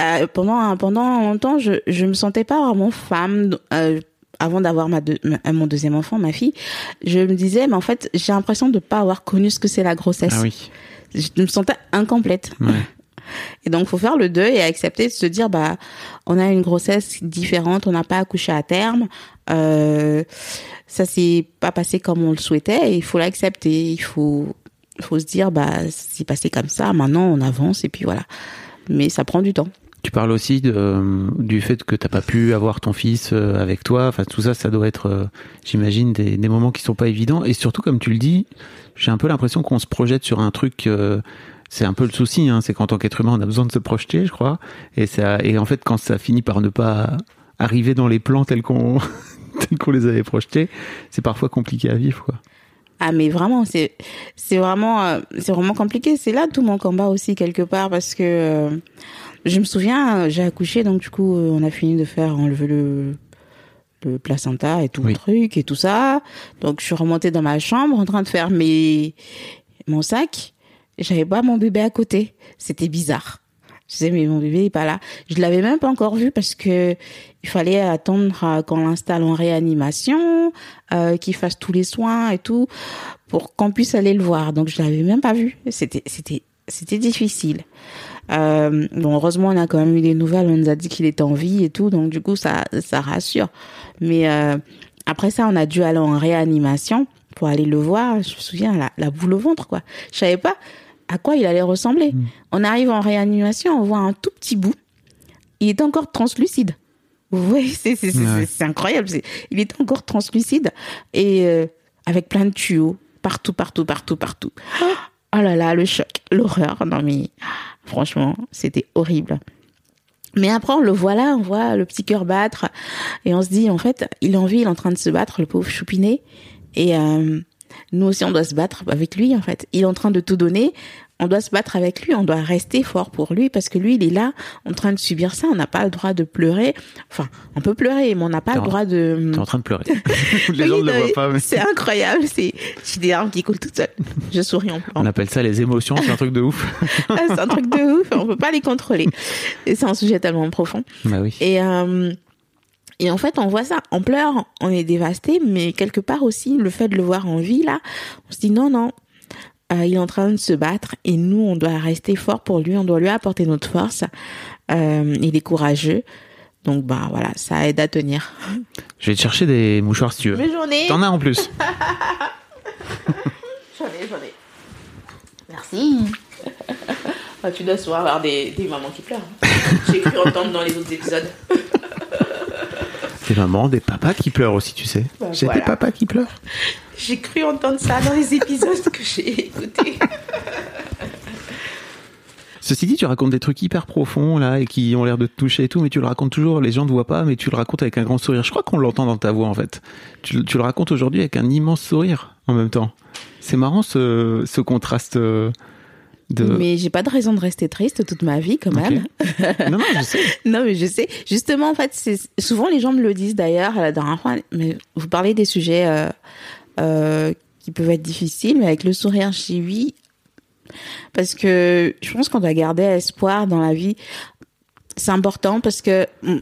[0.00, 4.00] euh, pendant pendant longtemps je je me sentais pas vraiment femme euh,
[4.38, 6.54] avant d'avoir ma, deux- ma- mon deuxième enfant ma fille
[7.04, 9.82] je me disais mais en fait j'ai l'impression de pas avoir connu ce que c'est
[9.82, 10.70] la grossesse Ah oui.
[11.14, 12.68] je me sentais incomplète Ouais.
[13.64, 15.76] Et donc faut faire le deuil et accepter de se dire bah
[16.26, 19.08] on a une grossesse différente on n'a pas accouché à terme
[19.50, 20.24] euh,
[20.86, 24.54] ça s'est pas passé comme on le souhaitait il faut l'accepter il faut
[25.00, 28.22] faut se dire bah c'est passé comme ça maintenant on avance et puis voilà
[28.90, 29.68] mais ça prend du temps
[30.02, 33.84] Tu parles aussi euh, du fait que t'as pas pu avoir ton fils euh, avec
[33.84, 34.08] toi.
[34.08, 35.24] Enfin, tout ça, ça doit être, euh,
[35.64, 37.44] j'imagine, des, moments qui sont pas évidents.
[37.44, 38.46] Et surtout, comme tu le dis,
[38.96, 40.88] j'ai un peu l'impression qu'on se projette sur un truc.
[41.72, 43.72] C'est un peu le souci, hein, c'est qu'en tant qu'être humain, on a besoin de
[43.72, 44.58] se projeter, je crois.
[44.96, 47.16] Et ça, et en fait, quand ça finit par ne pas
[47.58, 48.98] arriver dans les plans tels qu'on
[49.60, 50.68] tels qu'on les avait projetés,
[51.10, 52.34] c'est parfois compliqué à vivre, quoi.
[53.02, 53.92] Ah mais vraiment c'est
[54.36, 58.14] c'est vraiment euh, c'est vraiment compliqué c'est là tout mon combat aussi quelque part parce
[58.14, 58.76] que euh,
[59.46, 62.66] je me souviens euh, j'ai accouché donc du coup on a fini de faire enlever
[62.66, 63.16] le
[64.04, 65.12] le placenta et tout Oui.
[65.14, 66.20] le truc et tout ça
[66.60, 69.14] donc je suis remontée dans ma chambre en train de faire mes
[69.86, 70.52] mon sac
[71.00, 73.38] j'avais pas mon bébé à côté c'était bizarre
[73.88, 76.54] je disais mais mon bébé est pas là je l'avais même pas encore vu parce
[76.54, 76.94] que
[77.42, 80.40] il fallait attendre euh, qu'on l'installe en réanimation
[80.92, 82.66] euh, qu'il fasse tous les soins et tout
[83.28, 84.52] pour qu'on puisse aller le voir.
[84.52, 85.56] Donc je l'avais même pas vu.
[85.68, 87.62] C'était c'était c'était difficile.
[88.30, 90.48] Euh, bon heureusement on a quand même eu des nouvelles.
[90.48, 91.90] On nous a dit qu'il était en vie et tout.
[91.90, 93.48] Donc du coup ça ça rassure.
[94.00, 94.56] Mais euh,
[95.06, 98.20] après ça on a dû aller en réanimation pour aller le voir.
[98.22, 99.80] Je me souviens la, la boule au ventre quoi.
[100.12, 100.56] Je savais pas
[101.12, 102.12] à quoi il allait ressembler.
[102.52, 104.74] On arrive en réanimation, on voit un tout petit bout.
[105.60, 106.76] Il est encore translucide.
[107.32, 108.46] Oui, c'est c'est c'est- Ouais.
[108.60, 109.08] incroyable.
[109.50, 110.70] Il était encore translucide
[111.12, 111.66] et euh,
[112.06, 114.52] avec plein de tuyaux partout, partout, partout, partout.
[115.32, 116.82] Oh là là, le choc, l'horreur.
[116.84, 117.28] Non mais
[117.84, 119.38] franchement, c'était horrible.
[120.36, 122.66] Mais après, on le voit là, on voit le petit cœur battre
[123.24, 124.98] et on se dit en fait, il est en vie, il est en train de
[124.98, 126.22] se battre, le pauvre choupinet.
[126.74, 127.40] Et euh,
[127.92, 129.66] nous aussi, on doit se battre avec lui en fait.
[129.72, 130.72] Il est en train de tout donner.
[131.22, 133.96] On doit se battre avec lui, on doit rester fort pour lui parce que lui,
[133.96, 134.32] il est là
[134.64, 135.48] en train de subir ça.
[135.52, 136.74] On n'a pas le droit de pleurer.
[137.10, 139.30] Enfin, on peut pleurer, mais on n'a pas le droit de.
[139.34, 139.84] T'es en train de pleurer.
[140.48, 142.22] les gens ne le voient pas, mais C'est incroyable.
[142.26, 142.54] C'est,
[142.86, 143.88] j'ai des larmes qui coulent toutes seules.
[144.32, 145.04] Je souris en on pleurant.
[145.04, 145.94] appelle ça les émotions.
[145.98, 146.66] C'est un truc de ouf.
[147.10, 148.08] Ah, c'est un truc de ouf.
[148.12, 149.06] On peut pas les contrôler.
[149.66, 150.84] Et c'est un sujet tellement profond.
[151.04, 151.36] bah oui.
[151.40, 152.12] Et, euh,
[153.00, 153.78] et en fait, on voit ça.
[153.90, 157.38] On pleure, on est dévasté, mais quelque part aussi, le fait de le voir en
[157.38, 157.80] vie, là,
[158.28, 158.92] on se dit non, non.
[159.72, 162.60] euh, il est en train de se battre et nous, on doit rester fort pour
[162.60, 162.76] lui.
[162.76, 164.04] On doit lui apporter notre force.
[164.70, 166.02] Euh, il est courageux.
[166.64, 168.32] Donc, bah, voilà, ça aide à tenir.
[168.98, 170.36] Je vais te chercher des mouchoirs si tu veux.
[170.36, 170.86] Mes journées.
[170.88, 171.48] T'en as en plus.
[173.78, 174.32] J'en ai, j'en ai.
[175.48, 176.00] Merci.
[177.42, 179.20] Ah, tu dois souvent avoir des, des mamans qui pleurent.
[179.42, 179.46] hein.
[179.90, 181.30] J'ai cru entendre dans les autres épisodes.
[183.30, 185.04] Des mamans, des papas qui pleurent aussi, tu sais.
[185.20, 185.60] Bah, J'ai voilà.
[185.60, 186.26] des papas qui pleurent.
[186.98, 190.00] J'ai cru entendre ça dans les épisodes que j'ai écoutés.
[192.60, 195.32] Ceci dit, tu racontes des trucs hyper profonds là et qui ont l'air de te
[195.36, 197.50] toucher et tout, mais tu le racontes toujours, les gens ne voient pas, mais tu
[197.50, 198.42] le racontes avec un grand sourire.
[198.42, 199.80] Je crois qu'on l'entend dans ta voix en fait.
[200.22, 202.90] Tu, tu le racontes aujourd'hui avec un immense sourire en même temps.
[203.40, 205.52] C'est marrant ce, ce contraste euh,
[206.30, 206.44] de.
[206.44, 209.04] Mais j'ai pas de raison de rester triste toute ma vie quand même.
[209.70, 210.18] non, non, je sais.
[210.44, 211.08] Non, mais je sais.
[211.28, 214.36] Justement, en fait, c'est souvent les gens me le disent d'ailleurs la dernière fois.
[214.52, 216.08] Mais vous parlez des sujets euh,
[216.78, 219.94] euh, qui peuvent être difficiles, mais avec le sourire, je dis oui.
[221.12, 223.96] Parce que je pense qu'on doit garder espoir dans la vie.
[224.96, 226.38] C'est important parce que mm,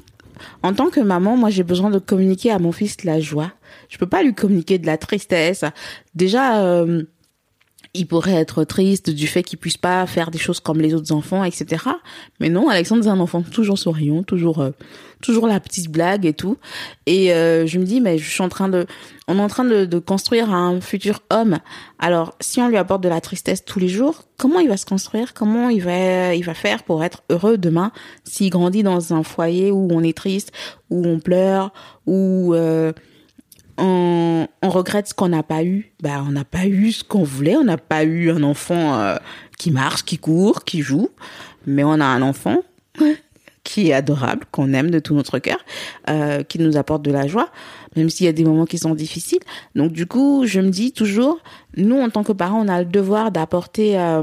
[0.62, 3.52] en tant que maman, moi, j'ai besoin de communiquer à mon fils de la joie.
[3.88, 5.64] Je peux pas lui communiquer de la tristesse.
[6.14, 6.62] Déjà.
[6.62, 7.04] euh,
[7.94, 11.12] il pourrait être triste du fait qu'il puisse pas faire des choses comme les autres
[11.12, 11.84] enfants, etc.
[12.40, 14.70] Mais non, Alexandre c'est un enfant toujours souriant, toujours, euh,
[15.22, 16.58] toujours la petite blague et tout.
[17.06, 18.86] Et euh, je me dis, mais je suis en train de,
[19.26, 21.58] on est en train de, de construire un futur homme.
[21.98, 24.86] Alors, si on lui apporte de la tristesse tous les jours, comment il va se
[24.86, 25.32] construire?
[25.32, 27.90] Comment il va, il va faire pour être heureux demain
[28.24, 30.52] s'il grandit dans un foyer où on est triste,
[30.90, 31.72] où on pleure,
[32.06, 32.92] où euh,
[33.78, 35.92] on, on regrette ce qu'on n'a pas eu.
[36.02, 37.56] Bah, on n'a pas eu ce qu'on voulait.
[37.56, 39.16] On n'a pas eu un enfant euh,
[39.58, 41.10] qui marche, qui court, qui joue.
[41.66, 42.62] Mais on a un enfant
[43.68, 45.58] qui est adorable, qu'on aime de tout notre cœur,
[46.08, 47.50] euh, qui nous apporte de la joie,
[47.96, 49.42] même s'il y a des moments qui sont difficiles.
[49.74, 51.38] Donc du coup, je me dis toujours,
[51.76, 54.22] nous en tant que parents, on a le devoir d'apporter euh,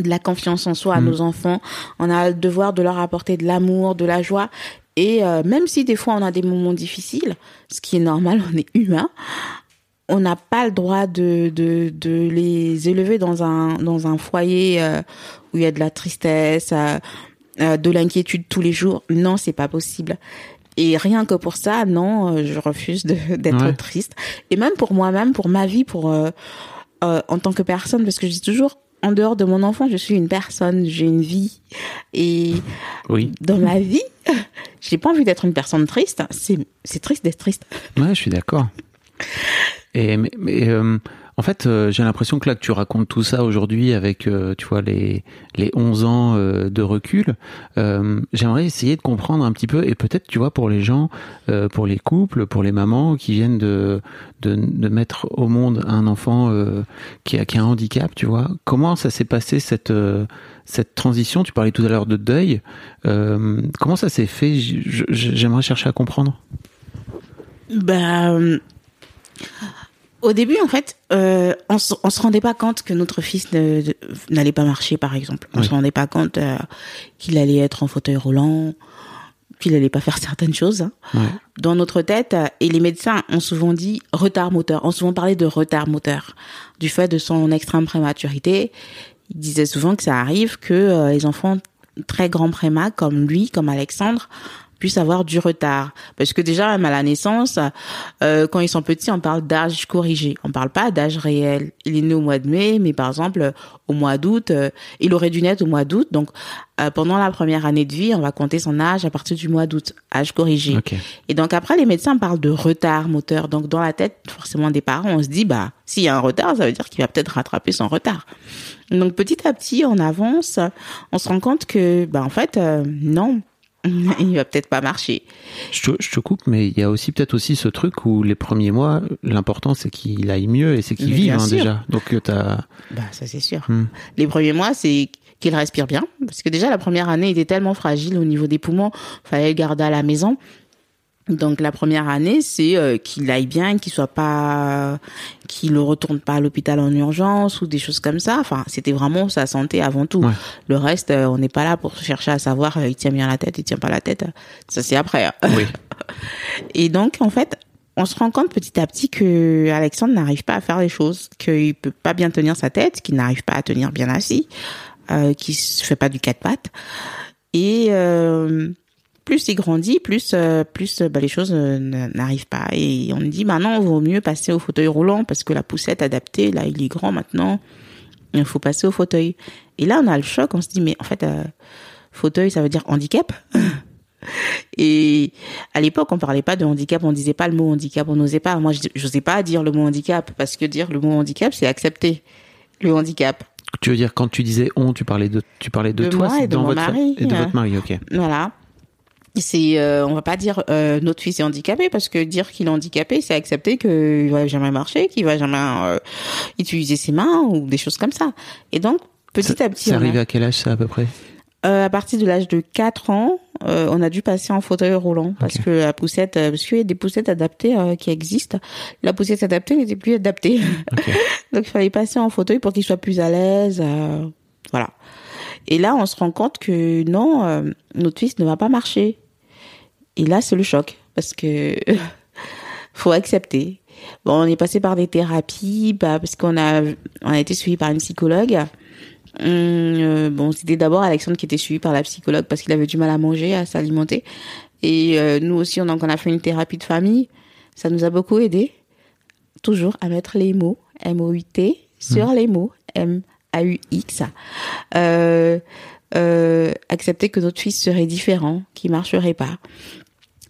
[0.00, 1.60] de la confiance en soi à nos enfants.
[2.00, 4.50] On a le devoir de leur apporter de l'amour, de la joie.
[4.96, 7.34] Et euh, même si des fois on a des moments difficiles,
[7.70, 9.10] ce qui est normal, on est humain,
[10.08, 14.82] on n'a pas le droit de, de, de les élever dans un dans un foyer
[14.82, 15.00] euh,
[15.52, 16.98] où il y a de la tristesse, euh,
[17.60, 19.02] euh, de l'inquiétude tous les jours.
[19.08, 20.18] Non, c'est pas possible.
[20.76, 24.14] Et rien que pour ça, non, je refuse d'être triste.
[24.50, 26.12] Et même pour moi-même, pour ma vie, pour
[27.02, 29.98] en tant que personne, parce que je dis toujours, en dehors de mon enfant, je
[29.98, 31.60] suis une personne, j'ai une vie.
[32.14, 32.54] Et
[33.10, 33.32] oui.
[33.42, 34.02] dans ma vie,
[34.80, 36.22] j'ai pas envie d'être une personne triste.
[36.30, 37.66] C'est triste d'être triste.
[37.98, 38.68] Ouais, je suis d'accord.
[39.92, 40.98] Et mais, euh,
[41.36, 44.54] en fait, euh, j'ai l'impression que là que tu racontes tout ça aujourd'hui avec, euh,
[44.56, 45.24] tu vois, les
[45.56, 47.36] les 11 ans de recul,
[48.32, 51.10] j'aimerais essayer de comprendre un petit peu et peut-être, tu vois, pour les gens,
[51.72, 54.00] pour les couples, pour les mamans qui viennent de
[54.42, 56.52] de, de mettre au monde un enfant
[57.22, 59.92] qui a qui a un handicap, tu vois, comment ça s'est passé cette
[60.64, 61.44] cette transition?
[61.44, 62.60] Tu parlais tout à l'heure de deuil.
[63.02, 64.54] comment ça s'est fait?
[64.56, 66.40] J'aimerais chercher à comprendre.
[67.70, 68.36] Bah
[70.24, 73.48] au début, en fait, euh, on, se, se rendait pas compte que notre fils
[74.30, 75.48] n'allait pas marcher, par exemple.
[75.54, 76.56] On se rendait pas compte euh,
[77.18, 78.72] qu'il allait être en fauteuil roulant,
[79.60, 80.82] qu'il allait pas faire certaines choses.
[81.14, 81.28] Hein.
[81.58, 85.46] Dans notre tête, et les médecins ont souvent dit retard moteur, ont souvent parlé de
[85.46, 86.34] retard moteur,
[86.80, 88.72] du fait de son extrême prématurité.
[89.30, 91.58] Ils disaient souvent que ça arrive que euh, les enfants
[92.06, 94.28] très grands préma, comme lui, comme Alexandre,
[94.84, 95.94] puissent avoir du retard.
[96.14, 97.58] Parce que déjà, même à la naissance,
[98.22, 100.34] euh, quand ils sont petits, on parle d'âge corrigé.
[100.44, 101.72] On parle pas d'âge réel.
[101.86, 103.54] Il est né au mois de mai, mais par exemple,
[103.88, 104.68] au mois d'août, euh,
[105.00, 106.08] il aurait dû naître au mois d'août.
[106.10, 106.28] Donc,
[106.82, 109.48] euh, pendant la première année de vie, on va compter son âge à partir du
[109.48, 110.76] mois d'août, âge corrigé.
[111.28, 113.48] Et donc après, les médecins parlent de retard moteur.
[113.48, 116.20] Donc, dans la tête, forcément, des parents, on se dit, bah, s'il y a un
[116.20, 118.26] retard, ça veut dire qu'il va peut-être rattraper son retard.
[118.90, 120.58] Donc, petit à petit, on avance,
[121.10, 123.40] on se rend compte que, bah, en fait, non
[124.18, 125.22] il va peut-être pas marcher.
[125.70, 128.22] Je te, je te, coupe, mais il y a aussi peut-être aussi ce truc où
[128.22, 131.84] les premiers mois, l'important c'est qu'il aille mieux et c'est qu'il vive hein, déjà.
[131.88, 132.62] Donc euh, t'as.
[132.90, 133.60] Bah ça c'est sûr.
[133.68, 133.84] Hmm.
[134.16, 137.44] Les premiers mois, c'est qu'il respire bien, parce que déjà la première année il était
[137.44, 138.90] tellement fragile au niveau des poumons,
[139.24, 140.38] fallait le garder à la maison.
[141.28, 144.98] Donc la première année, c'est euh, qu'il aille bien, qu'il soit pas,
[145.48, 148.38] qu'il ne retourne pas à l'hôpital en urgence ou des choses comme ça.
[148.40, 150.24] Enfin, c'était vraiment sa santé avant tout.
[150.68, 153.26] Le reste, euh, on n'est pas là pour chercher à savoir euh, il tient bien
[153.26, 154.26] la tête, il tient pas la tête.
[154.68, 155.24] Ça c'est après.
[155.24, 155.32] Hein.
[155.56, 155.64] Oui.
[156.74, 157.56] Et donc en fait,
[157.96, 161.30] on se rend compte petit à petit que Alexandre n'arrive pas à faire les choses,
[161.38, 164.46] qu'il peut pas bien tenir sa tête, qu'il n'arrive pas à tenir bien assis,
[165.10, 166.66] euh, qu'il fait pas du quatre pattes
[167.54, 167.88] et
[169.24, 172.68] plus il grandit, plus euh, plus bah, les choses euh, n'arrivent pas.
[172.72, 176.02] Et on dit maintenant, il vaut mieux passer au fauteuil roulant parce que la poussette
[176.02, 177.60] adaptée, là, il est grand maintenant.
[178.34, 179.36] Il faut passer au fauteuil.
[179.78, 180.54] Et là, on a le choc.
[180.54, 181.44] On se dit, mais en fait, euh,
[182.12, 183.32] fauteuil, ça veut dire handicap?
[184.78, 185.32] Et
[185.74, 188.40] à l'époque, on parlait pas de handicap, on disait pas le mot handicap, on n'osait
[188.40, 188.56] pas.
[188.56, 191.66] Moi, je n'osais pas dire le mot handicap parce que dire le mot handicap, c'est
[191.66, 192.22] accepter
[192.80, 193.44] le handicap.
[193.80, 196.42] Tu veux dire quand tu disais on, tu parlais de tu parlais de, toi, moi
[196.42, 197.98] et de votre mari, et de votre mari, ok.
[198.10, 198.52] Voilà
[199.40, 202.66] c'est euh, on va pas dire euh, notre fils est handicapé parce que dire qu'il
[202.66, 205.98] est handicapé c'est accepter qu'il va jamais marcher qu'il va jamais euh,
[206.58, 208.32] utiliser ses mains ou des choses comme ça.
[208.70, 209.00] Et donc
[209.32, 211.06] petit à petit c'est arrivé à quel âge ça à peu près?
[211.66, 215.34] Euh, à partir de l'âge de 4 ans on a dû passer en fauteuil roulant
[215.40, 218.58] parce que la poussette parce qu'il y a des poussettes adaptées qui existent.
[219.02, 220.60] La poussette adaptée n'était plus adaptée.
[221.52, 223.82] Donc il fallait passer en fauteuil pour qu'il soit plus à l'aise
[224.70, 224.90] voilà.
[225.66, 229.18] Et là on se rend compte que non notre fils ne va pas marcher
[230.16, 231.74] et là, c'est le choc parce que
[232.92, 233.80] faut accepter.
[234.24, 236.82] Bon, on est passé par des thérapies, bah, parce qu'on a,
[237.22, 238.58] on a été suivi par une psychologue.
[239.40, 242.86] Hum, euh, bon, c'était d'abord Alexandre qui était suivi par la psychologue parce qu'il avait
[242.86, 244.24] du mal à manger, à s'alimenter.
[244.82, 247.28] Et euh, nous aussi, on, donc, on a fait une thérapie de famille.
[247.74, 248.72] Ça nous a beaucoup aidé,
[249.62, 252.34] toujours à mettre les mots M-O-U-T sur mmh.
[252.34, 254.22] les mots M-A-U-X.
[254.94, 255.58] Euh,
[256.16, 259.58] euh, accepter que notre fils serait différent, qu'il marcherait pas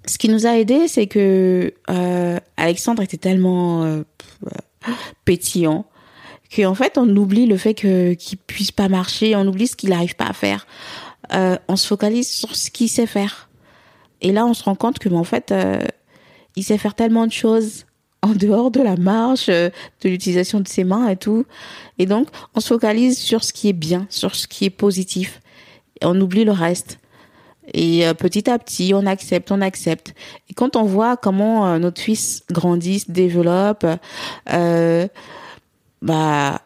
[0.06, 4.02] ce qui nous a aidé, c'est que euh, Alexandre était tellement euh,
[5.24, 5.86] pétillant
[6.54, 9.90] qu'en fait on oublie le fait que qu'il puisse pas marcher, on oublie ce qu'il
[9.90, 10.66] n'arrive pas à faire.
[11.32, 13.48] Euh, on se focalise sur ce qu'il sait faire.
[14.20, 15.80] Et là, on se rend compte que, en fait, euh,
[16.56, 17.86] il sait faire tellement de choses
[18.22, 19.70] en dehors de la marche, euh,
[20.02, 21.44] de l'utilisation de ses mains et tout.
[21.98, 25.40] Et donc, on se focalise sur ce qui est bien, sur ce qui est positif.
[26.00, 26.98] Et on oublie le reste.
[27.72, 30.14] Et euh, petit à petit, on accepte, on accepte.
[30.50, 33.86] Et quand on voit comment euh, notre fils grandit, se développe,
[34.52, 35.08] euh,
[36.02, 36.60] bah,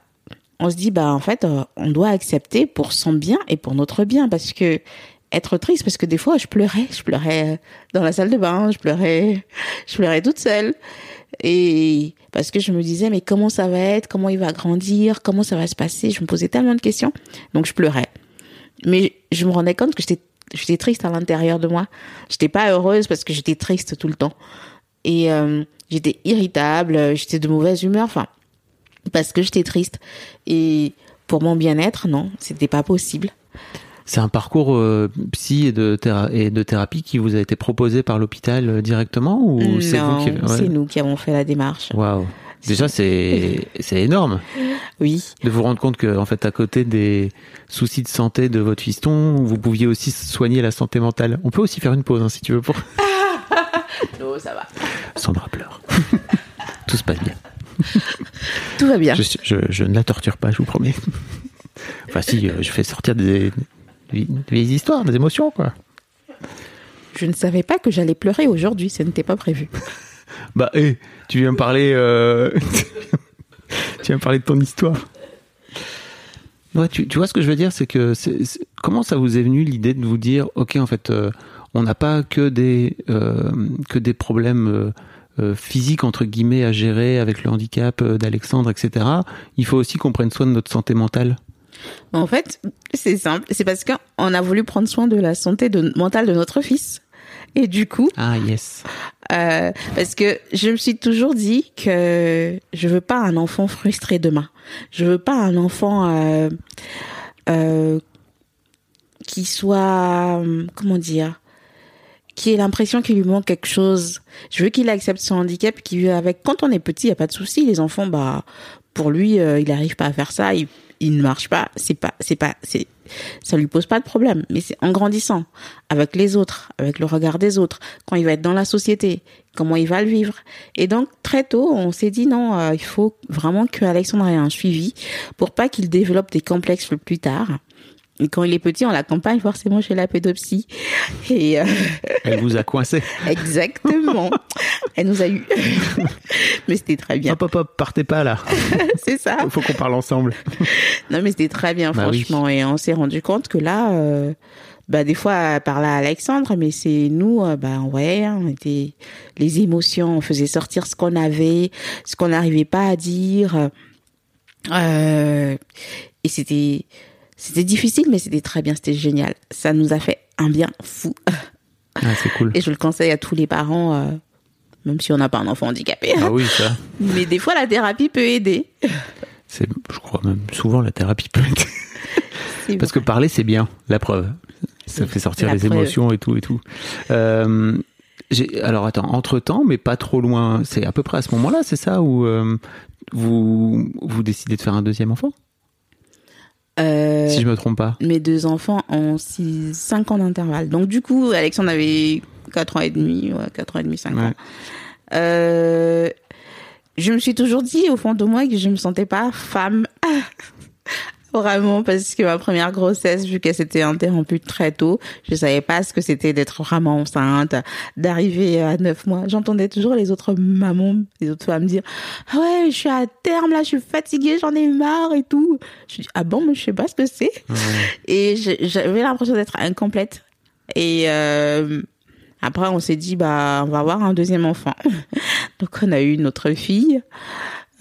[0.60, 3.74] on se dit, bah, en fait, euh, on doit accepter pour son bien et pour
[3.74, 4.80] notre bien, parce que
[5.30, 7.60] être triste, parce que des fois, je pleurais, je pleurais
[7.92, 9.44] dans la salle de bain, je pleurais,
[9.86, 10.74] je pleurais toute seule.
[11.42, 14.08] Et parce que je me disais, mais comment ça va être?
[14.08, 15.22] Comment il va grandir?
[15.22, 16.10] Comment ça va se passer?
[16.10, 17.12] Je me posais tellement de questions.
[17.54, 18.08] Donc, je pleurais.
[18.86, 20.20] Mais je me rendais compte que j'étais,
[20.54, 21.86] j'étais triste à l'intérieur de moi.
[22.28, 24.32] J'étais pas heureuse parce que j'étais triste tout le temps.
[25.04, 28.26] Et euh, j'étais irritable, j'étais de mauvaise humeur, enfin,
[29.12, 29.98] parce que j'étais triste.
[30.46, 30.92] Et
[31.26, 33.30] pour mon bien-être, non, c'était pas possible.
[34.04, 37.56] C'est un parcours euh, psy et de, théra- et de thérapie qui vous a été
[37.56, 40.40] proposé par l'hôpital euh, directement ou c'est vous qui ouais.
[40.48, 41.90] c'est nous qui avons fait la démarche.
[41.92, 42.26] Waouh.
[42.66, 44.40] Déjà c'est énorme
[45.00, 45.24] Oui.
[45.44, 47.30] de vous rendre compte que en fait à côté des
[47.68, 51.38] soucis de santé de votre fiston, vous pouviez aussi soigner la santé mentale.
[51.44, 52.76] On peut aussi faire une pause hein, si tu veux pour
[54.20, 54.66] Non, ça va.
[55.16, 55.80] Sandra pleure.
[56.88, 57.34] Tout se passe bien.
[58.78, 59.14] Tout va bien.
[59.14, 60.94] Je, je, je ne la torture pas, je vous promets.
[62.08, 63.52] Enfin si, euh, je fais sortir des,
[64.12, 65.72] des vieilles histoires, des émotions quoi.
[67.16, 69.68] Je ne savais pas que j'allais pleurer aujourd'hui, ce n'était pas prévu.
[70.56, 71.92] Bah, hé, tu viens me parler.
[71.94, 72.50] euh,
[74.02, 74.96] tu viens me parler de ton histoire.
[76.74, 79.16] Ouais, tu, tu vois ce que je veux dire, c'est que c'est- c'est- comment ça
[79.16, 81.30] vous est venu l'idée de vous dire, ok, en fait, euh,
[81.74, 83.50] on n'a pas que des euh,
[83.88, 84.92] que des problèmes
[85.54, 89.06] physiques entre guillemets à gérer avec le handicap d'Alexandre, etc.
[89.56, 91.36] Il faut aussi qu'on prenne soin de notre santé mentale.
[92.12, 92.60] En fait,
[92.92, 96.32] c'est simple, c'est parce qu'on a voulu prendre soin de la santé de, mentale de
[96.32, 97.02] notre fils.
[97.54, 98.84] Et du coup, Ah yes.
[99.32, 104.18] euh, parce que je me suis toujours dit que je veux pas un enfant frustré
[104.18, 104.48] demain.
[104.90, 106.50] Je veux pas un enfant euh,
[107.48, 107.98] euh,
[109.26, 110.42] qui soit
[110.74, 111.40] comment dire,
[112.34, 114.20] qui ait l'impression qu'il lui manque quelque chose.
[114.50, 116.42] Je veux qu'il accepte son handicap, qu'il avec.
[116.42, 117.66] Quand on est petit, il y a pas de souci.
[117.66, 118.44] Les enfants, bah,
[118.94, 120.54] pour lui, il n'arrive pas à faire ça.
[120.54, 120.68] Il,
[121.00, 121.70] il ne marche pas.
[121.76, 122.86] C'est pas, c'est pas, c'est,
[123.42, 124.44] ça lui pose pas de problème.
[124.50, 125.44] Mais c'est en grandissant,
[125.88, 129.22] avec les autres, avec le regard des autres, quand il va être dans la société,
[129.56, 130.34] comment il va le vivre.
[130.76, 134.36] Et donc très tôt, on s'est dit non, euh, il faut vraiment que Alexandre ait
[134.36, 134.94] un suivi
[135.36, 137.58] pour pas qu'il développe des complexes plus tard.
[138.32, 140.66] Quand il est petit, on l'accompagne forcément chez la pédopsie.
[141.30, 141.64] Et euh,
[142.24, 143.02] Elle vous a coincé.
[143.28, 144.30] exactement,
[144.96, 145.46] elle nous a eu.
[146.68, 147.34] mais c'était très bien.
[147.34, 148.38] Hop hop hop, partez pas là.
[149.06, 149.36] C'est ça.
[149.44, 150.34] Il faut qu'on parle ensemble.
[151.10, 152.22] Non, mais c'était très bien, Bah oui.
[152.22, 152.48] franchement.
[152.48, 154.34] Et on s'est rendu compte que là, euh,
[154.88, 158.94] bah, des fois, elle parlait à Alexandre, mais c'est nous, euh, bah, ouais, on était,
[159.36, 161.70] les émotions, on faisait sortir ce qu'on avait,
[162.04, 163.70] ce qu'on n'arrivait pas à dire.
[164.72, 165.56] Euh,
[166.24, 166.84] et c'était,
[167.38, 169.34] c'était difficile, mais c'était très bien, c'était génial.
[169.50, 171.14] Ça nous a fait un bien fou.
[172.00, 172.52] Ah, c'est cool.
[172.54, 174.10] Et je le conseille à tous les parents, euh,
[174.84, 176.12] même si on n'a pas un enfant handicapé.
[176.20, 176.76] Ah oui, ça.
[177.00, 178.66] Mais des fois, la thérapie peut aider.
[179.48, 181.40] C'est, je crois même souvent la thérapie peut.
[182.68, 184.30] C'est Parce que parler, c'est bien, la preuve.
[184.86, 185.72] Ça fait sortir La les preuve.
[185.72, 186.60] émotions et tout et tout.
[187.10, 187.76] Euh,
[188.30, 190.60] j'ai, alors attends, entre temps, mais pas trop loin.
[190.64, 192.58] C'est à peu près à ce moment-là, c'est ça où euh,
[193.12, 195.32] vous vous décidez de faire un deuxième enfant,
[196.78, 197.96] Euh, si je me trompe pas.
[198.00, 200.68] mes deux enfants ont 6, 5 ans d'intervalle.
[200.68, 202.22] Donc du coup, Alexandre avait
[202.52, 204.22] 4 ans et demi, ouais, 4 ans et demi, 5 Ouais.
[204.22, 204.32] ans.
[205.14, 206.08] Euh,
[206.96, 209.86] je me suis toujours dit au fond de moi que je me sentais pas femme.
[211.32, 214.98] Vraiment, parce que ma première grossesse, vu qu'elle s'était interrompue très tôt,
[215.28, 217.54] je savais pas ce que c'était d'être vraiment enceinte,
[217.96, 219.24] d'arriver à 9 mois.
[219.26, 221.82] J'entendais toujours les autres mamans, les autres femmes dire,
[222.32, 225.58] ah ouais, je suis à terme, là, je suis fatiguée, j'en ai marre et tout.
[225.88, 227.32] Je dis, ah bon, mais je sais pas ce que c'est.
[228.06, 230.24] Et j'avais l'impression d'être incomplète.
[230.74, 231.82] Et euh,
[232.40, 234.74] après, on s'est dit, bah, on va avoir un deuxième enfant.
[235.58, 237.02] Donc, on a eu notre fille.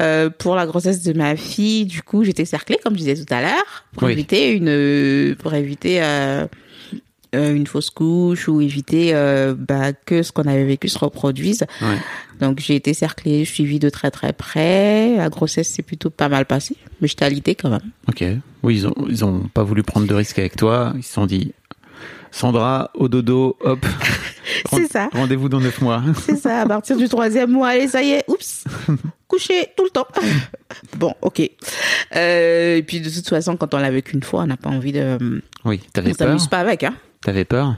[0.02, 3.34] Euh, pour la grossesse de ma fille, du coup, j'étais cerclée, comme je disais tout
[3.34, 4.12] à l'heure, pour Oui.
[4.14, 6.46] éviter une, pour éviter euh,
[7.36, 11.66] euh, une fausse couche ou éviter euh, bah, que ce qu'on avait vécu se reproduise.
[11.82, 11.98] Ouais.
[12.40, 15.16] Donc, j'ai été cerclée, suivie de très très près.
[15.18, 17.92] La grossesse s'est plutôt pas mal passée, mais j'étais alitée quand même.
[18.08, 18.24] Ok.
[18.64, 20.94] Oui, ils ont ils ont pas voulu prendre de risques avec toi.
[20.96, 21.54] Ils se sont dit,
[22.32, 23.86] Sandra, au dodo, hop.
[24.72, 25.10] C'est ça.
[25.14, 26.02] Rendez-vous dans neuf mois.
[26.26, 28.64] C'est ça, à partir du troisième mois, allez, ça y est, oups,
[29.28, 30.08] coucher tout le temps.
[30.98, 31.42] Bon, ok.
[32.16, 34.70] Euh, et puis de toute façon, quand on l'a vu qu'une fois, on n'a pas
[34.70, 35.42] envie de...
[35.66, 35.82] Oui.
[35.94, 36.28] T'avais On peur.
[36.28, 36.96] s'amuse pas avec, hein.
[37.22, 37.76] T'avais peur?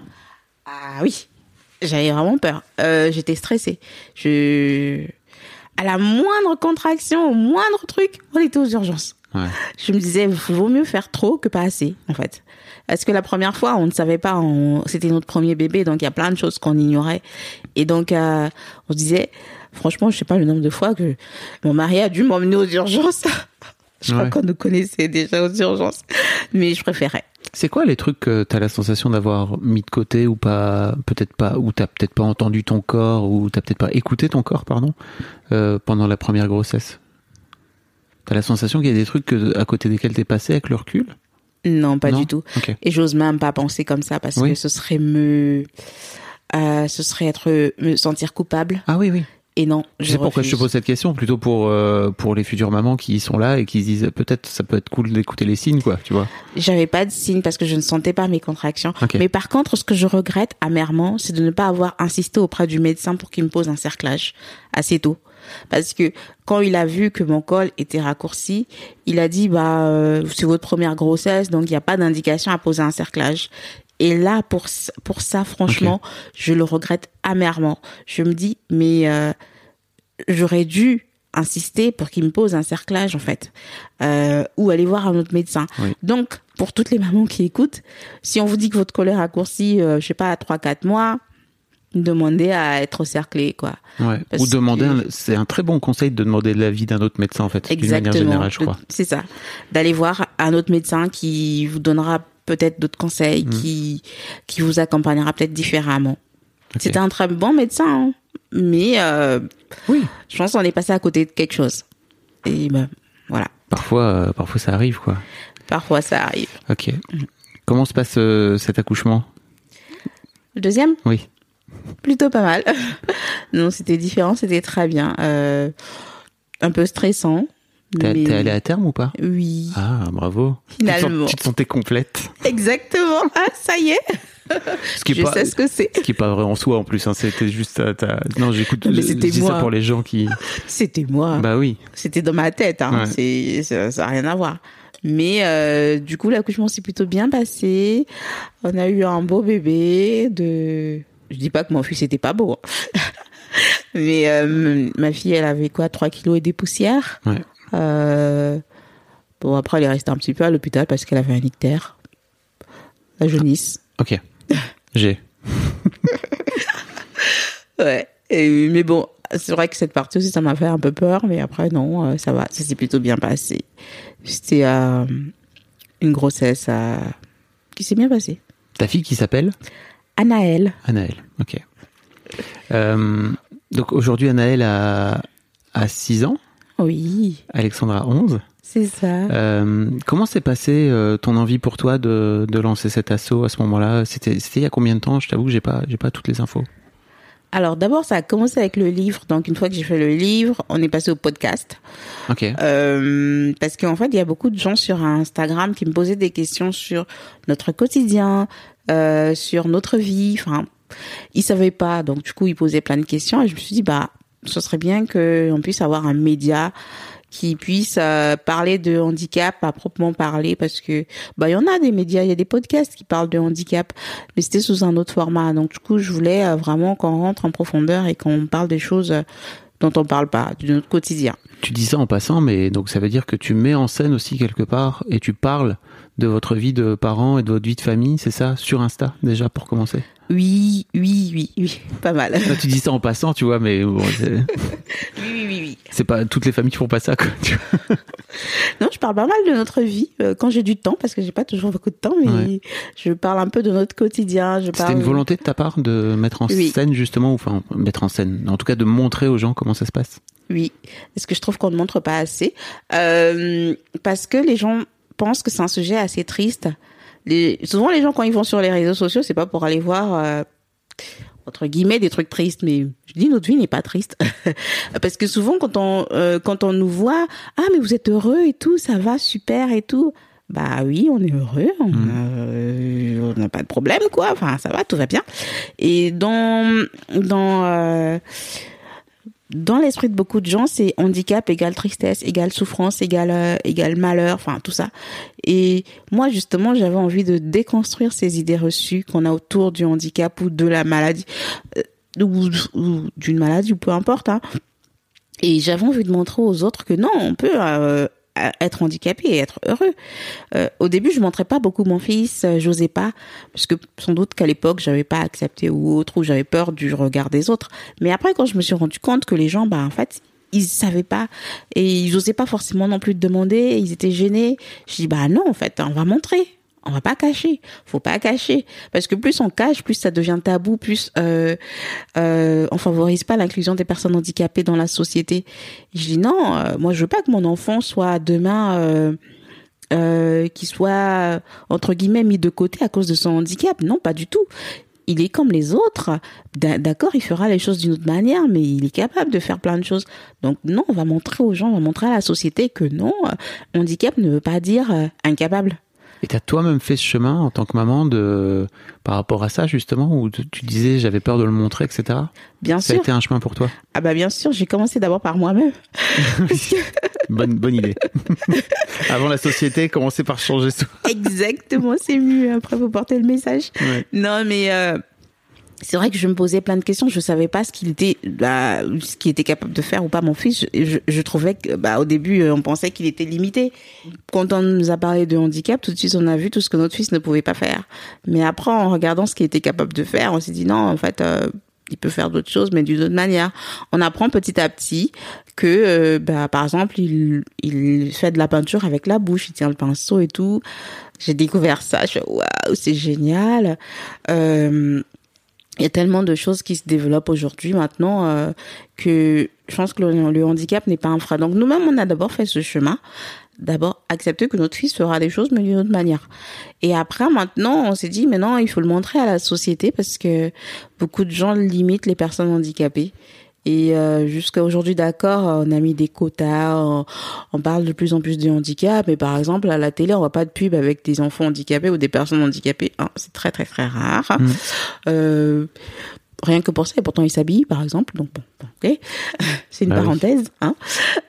[0.65, 1.27] Ah oui,
[1.81, 2.61] j'avais vraiment peur.
[2.79, 3.79] Euh, J'étais stressée.
[4.15, 5.05] Je...
[5.77, 9.15] À la moindre contraction, au moindre truc, on était aux urgences.
[9.35, 9.47] Ouais.
[9.77, 12.43] Je me disais, vaut mieux faire trop que pas assez, en fait.
[12.87, 14.83] Parce que la première fois, on ne savait pas, on...
[14.87, 17.21] c'était notre premier bébé, donc il y a plein de choses qu'on ignorait.
[17.75, 18.49] Et donc, euh,
[18.89, 19.29] on se disait,
[19.71, 21.15] franchement, je sais pas le nombre de fois que
[21.63, 23.23] mon mari a dû m'emmener aux urgences.
[24.01, 26.01] je crois qu'on nous connaissait déjà aux urgences,
[26.51, 27.23] mais je préférais.
[27.53, 30.95] C'est quoi les trucs que tu as la sensation d'avoir mis de côté ou pas,
[31.05, 34.43] peut-être pas, ou t'as peut-être pas entendu ton corps ou t'as peut-être pas écouté ton
[34.43, 34.93] corps, pardon,
[35.51, 36.99] euh, pendant la première grossesse?
[38.29, 40.69] T'as la sensation qu'il y a des trucs que, à côté desquels t'es passé avec
[40.69, 41.07] le recul?
[41.65, 42.43] Non, pas Non du tout.
[42.83, 44.49] Et j'ose même pas penser comme ça parce Oui.
[44.51, 45.63] que ce serait me,
[46.55, 48.83] euh, ce serait être me sentir coupable.
[48.85, 49.23] Ah oui, oui.
[49.55, 52.43] Et non, Je sais pourquoi je te pose cette question, plutôt pour euh, pour les
[52.45, 55.43] futures mamans qui sont là et qui se disent peut-être ça peut être cool d'écouter
[55.43, 56.27] les signes, quoi, tu vois.
[56.55, 58.93] J'avais pas de signe parce que je ne sentais pas mes contractions.
[59.15, 62.67] Mais par contre, ce que je regrette amèrement, c'est de ne pas avoir insisté auprès
[62.67, 64.33] du médecin pour qu'il me pose un cerclage
[64.71, 65.17] assez tôt.
[65.69, 66.11] Parce que
[66.45, 68.67] quand il a vu que mon col était raccourci,
[69.05, 72.51] il a dit bah euh, c'est votre première grossesse donc il n'y a pas d'indication
[72.51, 73.49] à poser un cerclage.
[73.99, 74.67] Et là pour
[75.03, 76.01] pour ça franchement,
[76.33, 77.79] je le regrette amèrement.
[78.05, 79.33] Je me dis mais euh,
[80.27, 83.51] j'aurais dû insister pour qu'il me pose un cerclage en fait
[84.01, 85.67] euh, ou aller voir un autre médecin.
[85.79, 85.93] Oui.
[86.01, 87.81] Donc pour toutes les mamans qui écoutent,
[88.23, 90.85] si on vous dit que votre colère raccourci euh, je sais pas à 3 4
[90.85, 91.19] mois,
[91.95, 93.73] demandez à être cerclé quoi.
[93.99, 94.19] Ouais.
[94.37, 97.49] Ou demander, que- c'est un très bon conseil de demander l'avis d'un autre médecin en
[97.49, 98.23] fait, d'une manière Exactement.
[98.31, 98.77] générale, je crois.
[98.89, 99.23] C'est ça.
[99.71, 103.49] D'aller voir un autre médecin qui vous donnera peut-être d'autres conseils, Mm.
[103.49, 104.03] qui
[104.47, 106.17] qui vous accompagnera peut-être différemment.
[106.75, 106.81] Ok.
[106.81, 108.13] C'était un très bon médecin, hein.
[108.51, 109.39] mais euh,
[109.87, 110.03] Oui.
[110.29, 111.83] je pense qu'on est passé à côté de quelque chose.
[112.45, 112.87] Et ben,
[113.29, 113.47] voilà.
[113.69, 115.17] Parfois, euh, parfois ça arrive, quoi.
[115.67, 116.49] Parfois, ça arrive.
[116.69, 116.91] Ok.
[117.65, 119.23] Comment se passe euh, cet accouchement?
[120.55, 121.27] Le deuxième, Oui.
[122.01, 122.63] Plutôt pas mal.
[123.53, 125.15] non, c'était différent, c'était très bien.
[125.19, 125.69] Euh,
[126.61, 127.45] un peu stressant.
[127.99, 129.11] T'es mais- allée à terme ou pas?
[129.21, 130.55] Oui, Ah, bravo.
[130.77, 131.25] Finalement.
[131.25, 132.29] Tu te, sentais complète.
[132.45, 133.23] exactement.
[133.35, 133.99] Ah, ça y est,
[134.95, 135.89] Ce qui est je pas, sais ce que c'est.
[135.95, 137.07] ce qui est pas vrai en soi en plus.
[137.07, 137.15] Hein.
[137.15, 137.79] C'était juste.
[137.79, 138.85] euh, ta- Non, j'écoute.
[138.85, 139.59] Mais je c'était dis ça moi.
[139.59, 140.27] pour les gens qui.
[140.67, 141.39] C'était moi.
[141.39, 141.77] Bah oui.
[141.95, 143.05] C'était dans ma tête, hein.
[143.17, 143.63] Ouais.
[143.63, 144.57] Ça, ça a rien à voir.
[145.03, 148.05] Mais euh, du coup, l'accouchement s'est plutôt bien passé.
[148.63, 150.27] On a eu un beau bébé.
[150.29, 152.99] De, je dis pas que mon fils était pas beau, hein.
[153.93, 157.19] mais euh, ma fille, elle avait quoi, 3 kilos et des poussières?
[157.25, 157.41] Ouais.
[157.73, 158.59] Euh,
[159.41, 161.97] bon, après, elle est restée un petit peu à l'hôpital parce qu'elle avait un ictère,
[163.19, 163.81] la jaunisse.
[163.99, 164.19] Ok.
[164.95, 165.19] J'ai.
[167.79, 168.09] Ouais.
[168.29, 169.07] Et, mais bon,
[169.37, 172.03] c'est vrai que cette partie aussi, ça m'a fait un peu peur, mais après, non,
[172.03, 173.59] euh, ça va, ça s'est plutôt bien passé.
[174.25, 175.05] C'était euh,
[176.01, 176.69] une grossesse
[177.75, 178.41] qui s'est bien passée.
[178.77, 179.51] Ta fille qui s'appelle?
[180.19, 181.15] Anaël, Anaël.
[181.39, 181.55] Ok.
[182.71, 183.29] Euh,
[183.71, 185.21] donc aujourd'hui, Anaël a,
[185.73, 186.37] a 6 ans.
[186.77, 188.39] oui, Alexandra 11.
[188.61, 189.07] c'est ça.
[189.07, 193.49] Euh, comment s'est passé euh, ton envie pour toi de, de lancer cet assaut à
[193.49, 194.03] ce moment-là?
[194.05, 195.19] C'était c'était il y a combien de temps?
[195.19, 196.63] Je t'avoue que j'ai pas j'ai pas toutes les infos.
[197.51, 199.21] Alors d'abord, ça a commencé avec le livre.
[199.27, 201.81] Donc une fois que j'ai fait le livre, on est passé au podcast.
[202.29, 202.43] Ok.
[202.43, 206.15] Euh, parce qu'en fait, il y a beaucoup de gens sur Instagram qui me posaient
[206.15, 207.07] des questions sur
[207.47, 208.47] notre quotidien,
[208.89, 210.35] euh, sur notre vie.
[210.39, 210.65] Enfin,
[211.33, 213.41] ils savaient pas, donc du coup, ils posaient plein de questions.
[213.41, 214.09] Et je me suis dit, bah,
[214.43, 216.71] ce serait bien qu'on puisse avoir un média
[217.29, 221.05] qui puisse euh, parler de handicap à proprement parler parce que
[221.37, 223.37] bah il y en a des médias, il y a des podcasts qui parlent de
[223.37, 223.93] handicap,
[224.35, 225.53] mais c'était sous un autre format.
[225.53, 228.79] Donc du coup, je voulais euh, vraiment qu'on rentre en profondeur et qu'on parle des
[228.79, 229.13] choses
[229.79, 231.35] dont on parle pas, de notre quotidien.
[231.61, 234.13] Tu dis ça en passant, mais donc ça veut dire que tu mets en scène
[234.13, 235.75] aussi quelque part et tu parles
[236.17, 239.13] de votre vie de parents et de votre vie de famille, c'est ça, sur Insta
[239.23, 240.03] déjà pour commencer?
[240.29, 242.31] Oui, oui, oui, oui, pas mal.
[242.33, 244.43] Là, tu dis ça en passant, tu vois, mais bon, Oui,
[245.17, 245.77] oui, oui, oui.
[245.91, 247.15] c'est pas toutes les familles qui font pas ça.
[247.15, 247.55] Quoi, tu
[247.87, 247.97] vois.
[248.79, 251.21] Non, je parle pas mal de notre vie euh, quand j'ai du temps, parce que
[251.21, 252.61] j'ai pas toujours beaucoup de temps, mais Ouais.
[252.95, 254.59] je parle un peu de notre quotidien.
[254.61, 254.93] Je C'était parle.
[254.97, 256.69] une volonté de ta part de mettre en Oui.
[256.69, 259.73] scène justement, ou enfin mettre en scène, en tout cas de montrer aux gens comment
[259.73, 260.19] ça se passe?
[260.49, 260.71] Oui,
[261.13, 262.53] parce que je trouve qu'on ne montre pas assez,
[262.93, 264.81] Euh, parce que les gens
[265.17, 266.67] pensent que c'est un sujet assez triste.
[267.25, 267.59] Les...
[267.63, 270.13] Souvent, les gens quand ils vont sur les réseaux sociaux, c'est pas pour aller voir.
[270.13, 270.43] euh,
[271.45, 274.15] entre guillemets des trucs tristes mais je dis notre vie n'est pas triste.
[275.01, 277.25] Parce que souvent quand on euh, quand on nous voit
[277.57, 280.13] ah mais vous êtes heureux et tout ça va super et tout
[280.49, 284.29] bah oui on est heureux on euh, on n'a pas de problème quoi.
[284.31, 285.23] Enfin ça va tout va bien.
[285.79, 286.85] Et dans
[287.15, 288.19] dans
[289.53, 293.95] dans l'esprit de beaucoup de gens, c'est handicap égale tristesse, égale souffrance, égale, euh, égale
[293.95, 294.89] malheur, enfin tout ça.
[295.43, 300.39] Et moi, justement, j'avais envie de déconstruire ces idées reçues qu'on a autour du handicap
[300.41, 301.25] ou de la maladie,
[301.77, 302.49] euh, ou,
[303.17, 304.29] d'une maladie, ou peu importe.
[304.29, 304.39] Hein.
[305.41, 309.37] Et j'avais envie de montrer aux autres que non, on peut euh, être handicapé et
[309.37, 309.93] être heureux.
[310.55, 313.11] Euh, au début, je montrais pas beaucoup mon fils, euh, j'osais pas,
[313.53, 316.93] parce que sans doute qu'à l'époque, j'avais pas accepté ou autre, ou j'avais peur du
[316.93, 317.69] regard des autres.
[318.01, 320.21] Mais après, quand je me suis rendu compte que les gens, bah en fait,
[320.51, 321.27] ils savaient pas
[321.75, 324.57] et ils osaient pas forcément non plus demander, ils étaient gênés.
[324.87, 326.58] Je dis bah non, en fait, on va montrer.
[326.85, 330.39] On va pas cacher, faut pas cacher, parce que plus on cache, plus ça devient
[330.43, 331.55] tabou, plus euh,
[332.17, 335.45] euh, on favorise pas l'inclusion des personnes handicapées dans la société.
[335.93, 339.13] Je dis non, euh, moi je veux pas que mon enfant soit demain euh,
[339.91, 343.81] euh, qu'il soit entre guillemets mis de côté à cause de son handicap.
[343.81, 344.45] Non, pas du tout.
[345.07, 346.19] Il est comme les autres.
[346.55, 349.79] D'accord, il fera les choses d'une autre manière, mais il est capable de faire plein
[349.79, 350.05] de choses.
[350.43, 353.15] Donc non, on va montrer aux gens, on va montrer à la société que non,
[353.75, 355.79] handicap ne veut pas dire incapable.
[356.21, 358.67] Et t'as toi-même fait ce chemin en tant que maman de
[359.03, 362.19] par rapport à ça justement où tu disais j'avais peur de le montrer etc.
[362.61, 362.95] Bien ça sûr.
[362.95, 363.69] Ça a été un chemin pour toi?
[363.93, 365.71] Ah bah bien sûr, j'ai commencé d'abord par moi-même.
[367.29, 367.95] bonne bonne idée.
[369.09, 370.85] Avant la société, commencer par changer tout.
[371.09, 372.53] Exactement, c'est mieux.
[372.53, 373.71] Après vous porter le message.
[373.79, 374.05] Ouais.
[374.11, 374.97] Non mais euh,
[375.81, 377.07] c'est vrai que je me posais plein de questions.
[377.07, 380.21] Je savais pas ce qu'il était, bah, ce qu'il était capable de faire ou pas
[380.21, 380.65] mon fils.
[380.73, 383.71] Je, je, trouvais que, bah, au début, on pensait qu'il était limité.
[384.31, 386.69] Quand on nous a parlé de handicap, tout de suite, on a vu tout ce
[386.69, 387.83] que notre fils ne pouvait pas faire.
[388.27, 390.97] Mais après, en regardant ce qu'il était capable de faire, on s'est dit non, en
[390.97, 391.47] fait, euh,
[391.89, 393.51] il peut faire d'autres choses, mais d'une autre manière.
[393.91, 395.11] On apprend petit à petit
[395.55, 399.53] que, euh, bah, par exemple, il, il fait de la peinture avec la bouche, il
[399.53, 400.61] tient le pinceau et tout.
[401.19, 403.77] J'ai découvert ça, je waouh, c'est génial.
[404.29, 405.03] Euh,
[405.79, 408.51] il y a tellement de choses qui se développent aujourd'hui maintenant euh,
[408.97, 411.37] que je pense que le, handicap n'est pas un frein.
[411.37, 412.99] Donc nous-mêmes, on a d'abord fait ce chemin.
[413.59, 416.29] D'abord, accepter que notre fils fera des choses, mais d'une autre manière.
[416.81, 420.17] Et après, maintenant, on s'est dit, mais il faut le montrer à la société parce
[420.17, 420.51] que
[420.97, 423.11] beaucoup de gens limitent les personnes handicapées.
[423.65, 427.05] Et euh, jusqu'à aujourd'hui, d'accord, on a mis des quotas, on,
[427.53, 430.19] on, parle de plus en plus de handicap, mais par exemple, à la télé, on
[430.19, 432.93] voit pas de pub avec des enfants handicapés ou des personnes handicapées.
[432.99, 434.37] Hein, c'est très, très, très rare.
[434.39, 434.47] Mmh.
[435.07, 435.65] Euh,
[436.43, 438.15] rien que pour ça, et pourtant ils s'habillent, par exemple.
[438.15, 438.41] Donc bon,
[438.83, 438.99] ok,
[439.69, 440.01] c'est une Ah oui.
[440.03, 440.43] parenthèse.
[440.61, 440.75] Hein.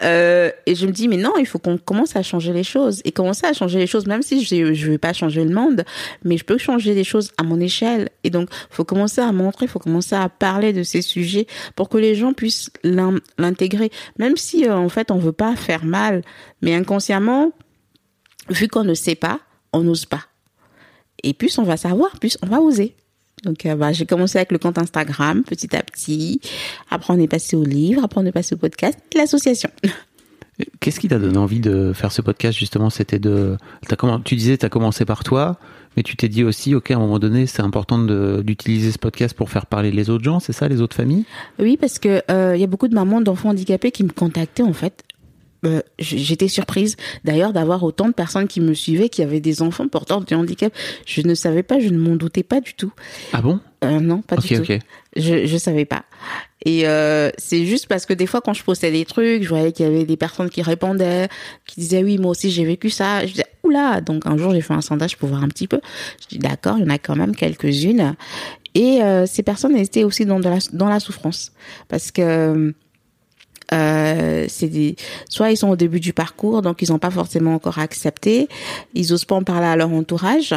[0.03, 3.01] Euh, et je me dis, mais non, il faut qu'on commence à changer les choses
[3.05, 5.85] et commencer à changer les choses, même si je je vais pas changer le monde,
[6.25, 8.09] mais je peux changer les choses à mon échelle.
[8.25, 11.47] Et donc, faut commencer à montrer, faut commencer à parler de ces sujets
[11.77, 15.57] pour que les gens puissent l'in- l'intégrer, même si euh, en fait on veut pas
[15.57, 16.23] faire mal,
[16.63, 17.53] mais inconsciemment,
[18.49, 19.41] vu qu'on ne sait pas,
[19.73, 20.23] on n'ose pas.
[21.23, 22.97] Et plus on va savoir, plus on va oser.
[23.45, 26.41] Donc, euh, bah, j'ai commencé avec le compte Instagram, petit à petit.
[26.91, 28.05] Après, on est passé au livre.
[28.05, 29.70] Après, on est passé au podcast l'association.
[30.80, 32.91] Qu'est-ce qui t'a donné envie de faire ce podcast justement?
[32.91, 33.57] C'était de,
[33.88, 35.59] t'as comment, tu disais, t'as commencé par toi,
[35.97, 37.99] mais tu t'es dit aussi, ok, à un moment donné, c'est important
[38.43, 41.24] d'utiliser ce podcast pour faire parler les autres gens, c'est ça, les autres familles?
[41.59, 44.62] Oui, parce que euh, il y a beaucoup de mamans d'enfants handicapés qui me contactaient
[44.62, 45.03] en fait.
[45.67, 49.89] Euh, J'étais surprise d'ailleurs d'avoir autant de personnes qui me suivaient qui avaient des enfants
[49.89, 50.73] porteurs de handicap.
[51.07, 52.93] Je ne savais pas, je ne m'en doutais pas du tout.
[53.33, 53.61] Ah bon?
[53.85, 54.63] Euh, non, pas du tout.
[54.63, 54.79] ok.
[55.17, 56.05] Je je savais pas.
[56.65, 59.73] Et euh, c'est juste parce que des fois quand je postais des trucs, je voyais
[59.73, 61.29] qu'il y avait des personnes qui répondaient,
[61.67, 63.27] qui disaient oui moi aussi j'ai vécu ça.
[63.27, 64.01] Je disais oula.
[64.01, 65.81] Donc un jour j'ai fait un sondage pour voir un petit peu.
[66.23, 68.15] Je dis d'accord, il y en a quand même quelques-unes.
[68.75, 71.53] Et euh, ces personnes étaient aussi dans de la dans la souffrance
[71.89, 72.73] parce que
[73.73, 74.97] euh, c'est
[75.29, 78.49] soit ils sont au début du parcours donc ils n'ont pas forcément encore accepté.
[78.95, 80.55] Ils osent pas en parler à leur entourage.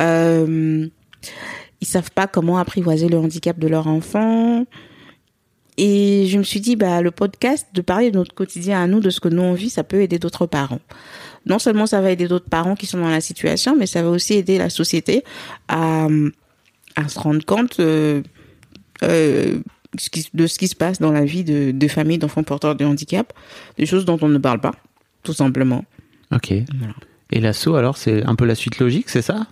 [0.00, 0.86] Euh,
[1.80, 4.64] ils savent pas comment apprivoiser le handicap de leur enfant.
[5.76, 8.98] Et je me suis dit bah le podcast de parler de notre quotidien à nous
[8.98, 10.80] de ce que nous on vit ça peut aider d'autres parents.
[11.46, 14.10] Non seulement ça va aider d'autres parents qui sont dans la situation mais ça va
[14.10, 15.22] aussi aider la société
[15.68, 16.08] à
[16.96, 18.22] à se rendre compte euh,
[19.04, 19.60] euh,
[20.34, 23.32] de ce qui se passe dans la vie de, de familles d'enfants porteurs de handicap,
[23.76, 24.72] des choses dont on ne parle pas,
[25.22, 25.84] tout simplement.
[26.34, 26.52] Ok.
[27.30, 29.46] Et l'assaut, alors, c'est un peu la suite logique, c'est ça?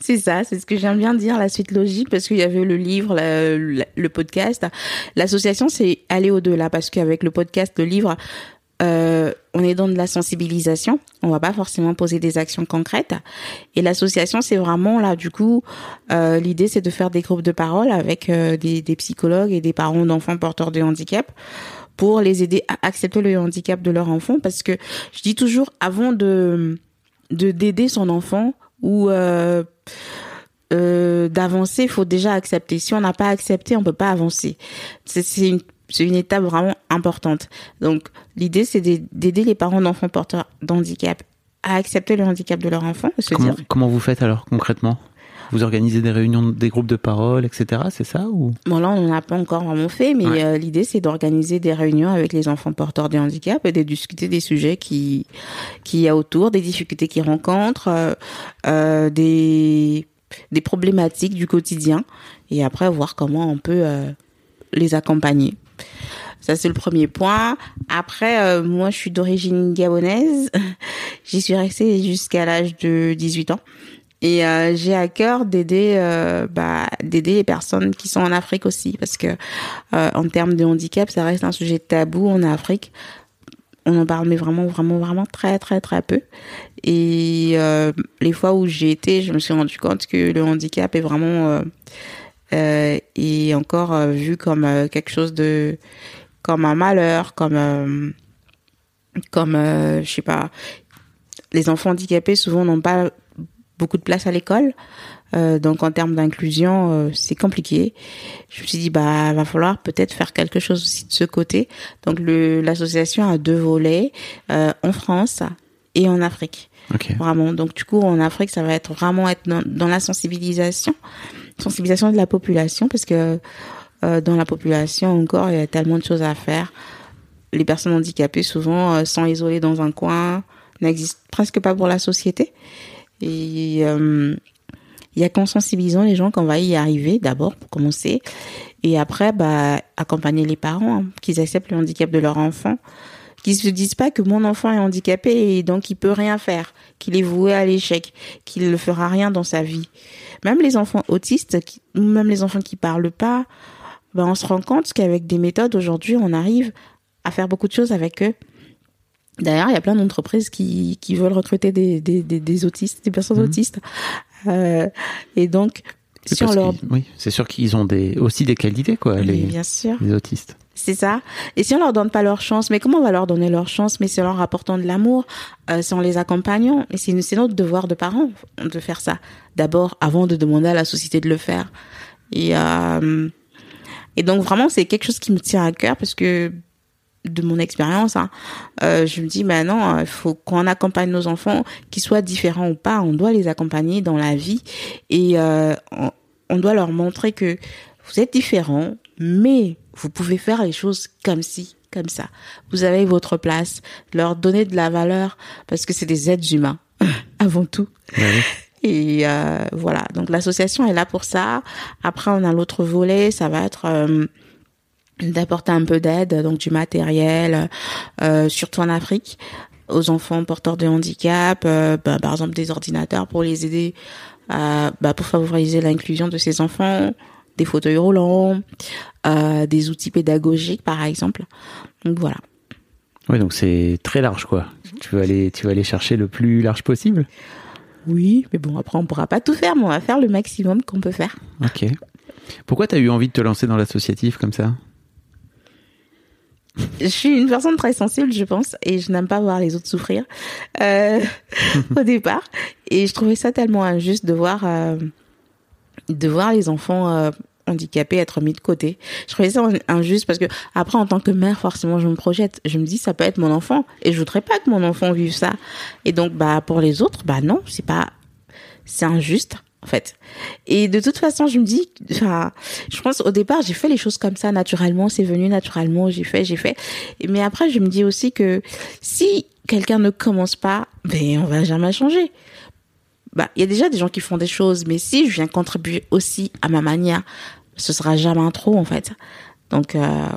[0.00, 2.64] C'est ça, c'est ce que j'aime bien dire, la suite logique, parce qu'il y avait
[2.64, 4.66] le livre, la- la- le podcast.
[5.16, 8.16] L'association, c'est aller au-delà, parce qu'avec le podcast, le livre,
[8.80, 11.00] euh, on est dans de la sensibilisation.
[11.22, 13.14] On va pas forcément poser des actions concrètes.
[13.74, 15.62] Et l'association, c'est vraiment là, du coup,
[16.12, 19.60] euh, l'idée, c'est de faire des groupes de parole avec euh, des, des psychologues et
[19.60, 21.32] des parents d'enfants porteurs de handicap
[21.96, 24.38] pour les aider à accepter le handicap de leur enfant.
[24.40, 24.76] Parce que
[25.12, 26.78] je dis toujours, avant de
[27.30, 29.62] de d'aider son enfant ou euh,
[30.72, 32.78] euh, d'avancer, il faut déjà accepter.
[32.78, 34.56] Si on n'a pas accepté, on peut pas avancer.
[35.04, 35.60] C'est une
[35.90, 37.48] c'est une étape vraiment importante.
[37.80, 41.22] Donc l'idée c'est d'ai- d'aider les parents d'enfants porteurs d'handicap
[41.62, 43.10] à accepter le handicap de leur enfant.
[43.18, 44.98] se comment, dire, comment vous faites alors concrètement?
[45.52, 47.82] Vous organisez des réunions, des groupes de parole, etc.
[47.90, 48.52] C'est ça ou?
[48.66, 50.44] Bon là on n'en a pas encore vraiment fait, mais Ouais.
[50.44, 54.28] euh, l'idée c'est d'organiser des réunions avec les enfants porteurs de handicap et de discuter
[54.28, 55.26] des sujets qui
[55.82, 58.14] qui y a autour, des difficultés qu'ils rencontrent, euh,
[58.68, 60.06] euh, des
[60.52, 62.04] des problématiques du quotidien
[62.52, 63.84] et après voir comment on peut
[64.72, 65.54] les accompagner.
[66.40, 67.56] Ça c'est le premier point.
[67.88, 70.50] Après euh, moi je suis d'origine gabonaise.
[71.24, 73.60] J'y suis restée jusqu'à l'âge de 18 ans.
[74.22, 78.66] Et euh, j'ai à cœur d'aider euh, bah, d'aider les personnes qui sont en Afrique
[78.66, 79.28] aussi parce que
[79.92, 82.92] en termes de handicap, ça reste un sujet tabou en Afrique.
[83.86, 86.20] On en parle mais vraiment vraiment vraiment très très très peu.
[86.82, 87.56] Et
[88.20, 91.62] les fois où j'ai été, je me suis rendu compte que le handicap est vraiment
[92.52, 95.78] euh, est encore vu comme quelque chose de
[96.42, 98.14] comme un malheur, comme
[99.30, 100.50] comme je sais pas
[101.52, 103.10] les enfants handicapés souvent n'ont pas
[103.78, 104.74] beaucoup de place à l'école.
[105.34, 107.94] Euh, donc en termes d'inclusion, euh, c'est compliqué.
[108.48, 111.68] Je me suis dit bah va falloir peut-être faire quelque chose aussi de ce côté.
[112.04, 114.12] Donc l'association a deux volets
[114.50, 115.42] euh, en France
[115.94, 116.70] et en Afrique.
[117.18, 117.52] Vraiment.
[117.52, 120.94] Donc du coup en Afrique, ça va être vraiment être dans, la sensibilisation,
[121.60, 123.38] sensibilisation de la population parce que
[124.04, 126.72] euh, dans la population encore il y a tellement de choses à faire.
[127.52, 130.44] Les personnes handicapées souvent sont isolées dans un coin,
[130.80, 132.52] n'existent presque pas pour la société.
[133.20, 134.36] Et euh,
[135.14, 138.20] il y a qu'en sensibilisant les gens qu'on va y arriver d'abord pour commencer
[138.82, 142.78] et après bah accompagner les parents hein, qu'ils acceptent le handicap de leur enfant
[143.42, 146.72] qu'ils se disent pas que mon enfant est handicapé et donc il peut rien faire
[147.00, 149.88] qu'il est voué à l'échec qu'il ne fera rien dans sa vie
[150.44, 151.58] même les enfants autistes
[151.96, 153.46] ou même les enfants qui parlent pas
[154.14, 156.72] bah on se rend compte qu'avec des méthodes aujourd'hui on arrive
[157.24, 158.34] à faire beaucoup de choses avec eux
[159.40, 163.10] D'ailleurs, il y a plein d'entreprises qui, qui veulent recruter des, des, des, autistes, des
[163.10, 163.44] personnes mmh.
[163.44, 163.80] autistes.
[164.46, 164.88] Euh,
[165.36, 165.82] et donc,
[166.42, 166.74] on leur...
[166.90, 169.96] Oui, c'est sûr qu'ils ont des, aussi des qualités, quoi, les, bien sûr.
[170.00, 170.56] les autistes.
[170.74, 171.20] C'est ça.
[171.56, 173.68] Et si on leur donne pas leur chance, mais comment on va leur donner leur
[173.68, 175.26] chance Mais c'est en leur apportant de l'amour,
[175.70, 176.86] euh, c'est en les accompagnant.
[176.90, 179.18] Et c'est notre devoir de parents de faire ça.
[179.56, 181.70] D'abord, avant de demander à la société de le faire.
[182.32, 183.28] Et, euh,
[184.16, 186.52] et donc vraiment, c'est quelque chose qui me tient à cœur parce que
[187.24, 188.30] de mon expérience, hein,
[188.82, 192.74] euh, je me dis maintenant, il faut qu'on accompagne nos enfants, qu'ils soient différents ou
[192.74, 194.62] pas, on doit les accompagner dans la vie
[195.10, 195.74] et euh,
[196.48, 197.58] on, doit leur montrer que
[198.06, 202.28] vous êtes différents, mais vous pouvez faire les choses comme ci, comme ça.
[202.70, 203.82] Vous avez votre place,
[204.14, 206.78] leur donner de la valeur parce que c'est des êtres humains
[207.38, 207.88] avant tout.
[208.82, 211.62] Et euh, voilà, donc l'association est là pour ça.
[212.02, 214.26] Après, on a l'autre volet, ça va être euh,
[215.20, 217.68] d'apporter un peu d'aide, donc du matériel,
[218.22, 219.38] euh, surtout en Afrique,
[219.88, 223.94] aux enfants porteurs de handicap, euh, bah, par exemple des ordinateurs pour les aider,
[224.52, 227.12] euh, bah, pour favoriser l'inclusion de ces enfants,
[227.56, 228.60] des fauteuils roulants,
[229.26, 231.44] euh, des outils pédagogiques par exemple.
[232.04, 232.36] Donc voilà.
[233.28, 234.66] Oui, donc c'est très large quoi.
[235.00, 237.26] Tu vas aller, tu vas aller chercher le plus large possible?
[238.06, 240.82] Oui, mais bon après on pourra pas tout faire, mais on va faire le maximum
[240.82, 241.36] qu'on peut faire.
[241.62, 241.86] Ok.
[242.66, 244.74] Pourquoi tu as eu envie de te lancer dans l'associatif comme ça?
[247.00, 249.88] Je suis une personne très sensible, je pense, et je n'aime pas voir les autres
[249.88, 250.24] souffrir
[250.80, 251.20] euh,
[251.96, 252.42] au départ.
[252.90, 254.96] Et je trouvais ça tellement injuste de voir euh,
[256.08, 257.30] de voir les enfants euh,
[257.66, 258.98] handicapés être mis de côté.
[259.28, 262.60] Je trouvais ça injuste parce que après, en tant que mère, forcément, je me projette.
[262.64, 265.12] Je me dis, ça peut être mon enfant, et je voudrais pas que mon enfant
[265.12, 265.52] vive ça.
[266.04, 268.08] Et donc, bah pour les autres, bah non, c'est pas,
[268.84, 270.16] c'est injuste en fait.
[270.66, 272.52] Et de toute façon, je me dis, enfin,
[272.92, 276.24] je pense au départ, j'ai fait les choses comme ça naturellement, c'est venu naturellement, j'ai
[276.24, 276.76] fait, j'ai fait.
[277.28, 278.62] Mais après, je me dis aussi que
[279.00, 282.32] si quelqu'un ne commence pas, ben on va jamais changer.
[283.34, 285.46] Bah, il y a déjà des gens qui font des choses, mais si je viens
[285.46, 287.22] contribuer aussi à ma manière,
[287.76, 289.12] ce sera jamais trop en fait.
[289.70, 290.28] Donc euh,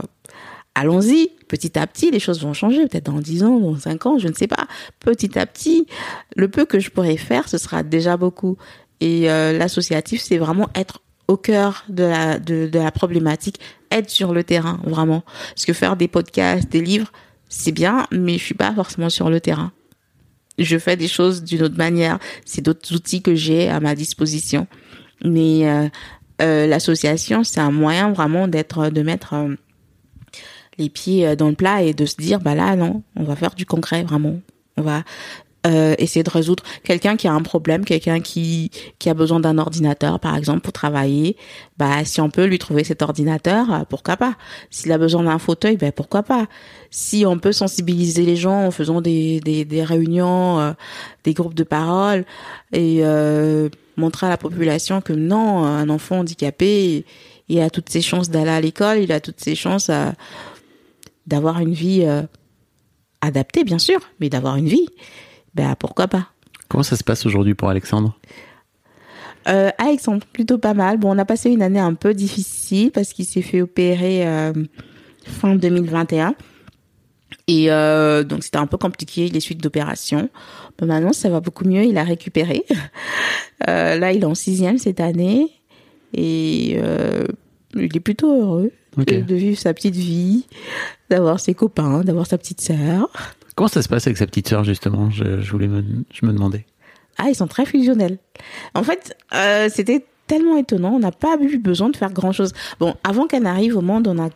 [0.75, 4.17] allons-y, petit à petit, les choses vont changer, peut-être dans 10 ans, dans 5 ans,
[4.19, 4.67] je ne sais pas.
[4.99, 5.87] Petit à petit,
[6.35, 8.57] le peu que je pourrais faire, ce sera déjà beaucoup.
[9.03, 13.59] Et euh, l'associatif, c'est vraiment être au cœur de la, problématique,
[13.91, 15.25] être sur le terrain, vraiment.
[15.49, 17.11] Parce que faire des podcasts, des livres,
[17.49, 19.73] c'est bien, mais je suis pas forcément sur le terrain.
[20.57, 22.17] Je fais des choses d'une autre manière.
[22.45, 24.67] C'est d'autres outils que j'ai à ma disposition.
[25.25, 25.89] Mais euh,
[26.41, 29.35] euh, l'association, c'est un moyen vraiment d'être, de mettre
[30.77, 33.53] les pieds dans le plat et de se dire, bah là, non, on va faire
[33.53, 34.39] du concret, vraiment.
[34.77, 35.03] On va
[35.65, 39.57] euh, essayer de résoudre quelqu'un qui a un problème, quelqu'un qui qui a besoin d'un
[39.57, 41.37] ordinateur par exemple pour travailler,
[41.77, 44.35] bah si on peut lui trouver cet ordinateur, euh, pourquoi pas.
[44.69, 46.47] S'il a besoin d'un fauteuil, ben pourquoi pas.
[46.89, 50.73] Si on peut sensibiliser les gens en faisant des des, des réunions, euh,
[51.23, 52.25] des groupes de parole
[52.73, 57.05] et euh, montrer à la population que non, un enfant handicapé,
[57.47, 59.89] il a toutes ses chances d'aller à l'école, il a toutes ses chances
[61.25, 62.05] d'avoir une vie
[63.21, 64.87] adaptée bien sûr, mais d'avoir une vie
[65.55, 66.27] ben pourquoi pas.
[66.67, 68.17] Comment ça se passe aujourd'hui pour Alexandre?
[69.47, 70.97] Euh, Alexandre, plutôt pas mal.
[70.97, 74.53] Bon, on a passé une année un peu difficile parce qu'il s'est fait opérer euh,
[75.25, 76.35] fin 2021.
[77.47, 80.29] Et euh, donc c'était un peu compliqué les suites d'opération.
[80.79, 82.65] Mais maintenant ça va beaucoup mieux, il a récupéré.
[83.69, 85.47] Euh, là il est en sixième cette année
[86.13, 87.23] et euh,
[87.75, 90.47] il est plutôt heureux de, de vivre sa petite vie,
[91.09, 93.09] d'avoir ses copains, d'avoir sa petite sœur.
[93.55, 95.09] Comment ça se passe avec sa petite sœur justement?
[95.09, 96.65] Je, je voulais me, je me demandais.
[97.17, 98.17] Ah ils sont très fusionnels.
[98.73, 102.53] En fait euh, c'était tellement étonnant, on n'a pas eu besoin de faire grand chose.
[102.79, 104.29] Bon avant qu'elle n'arrive au monde on a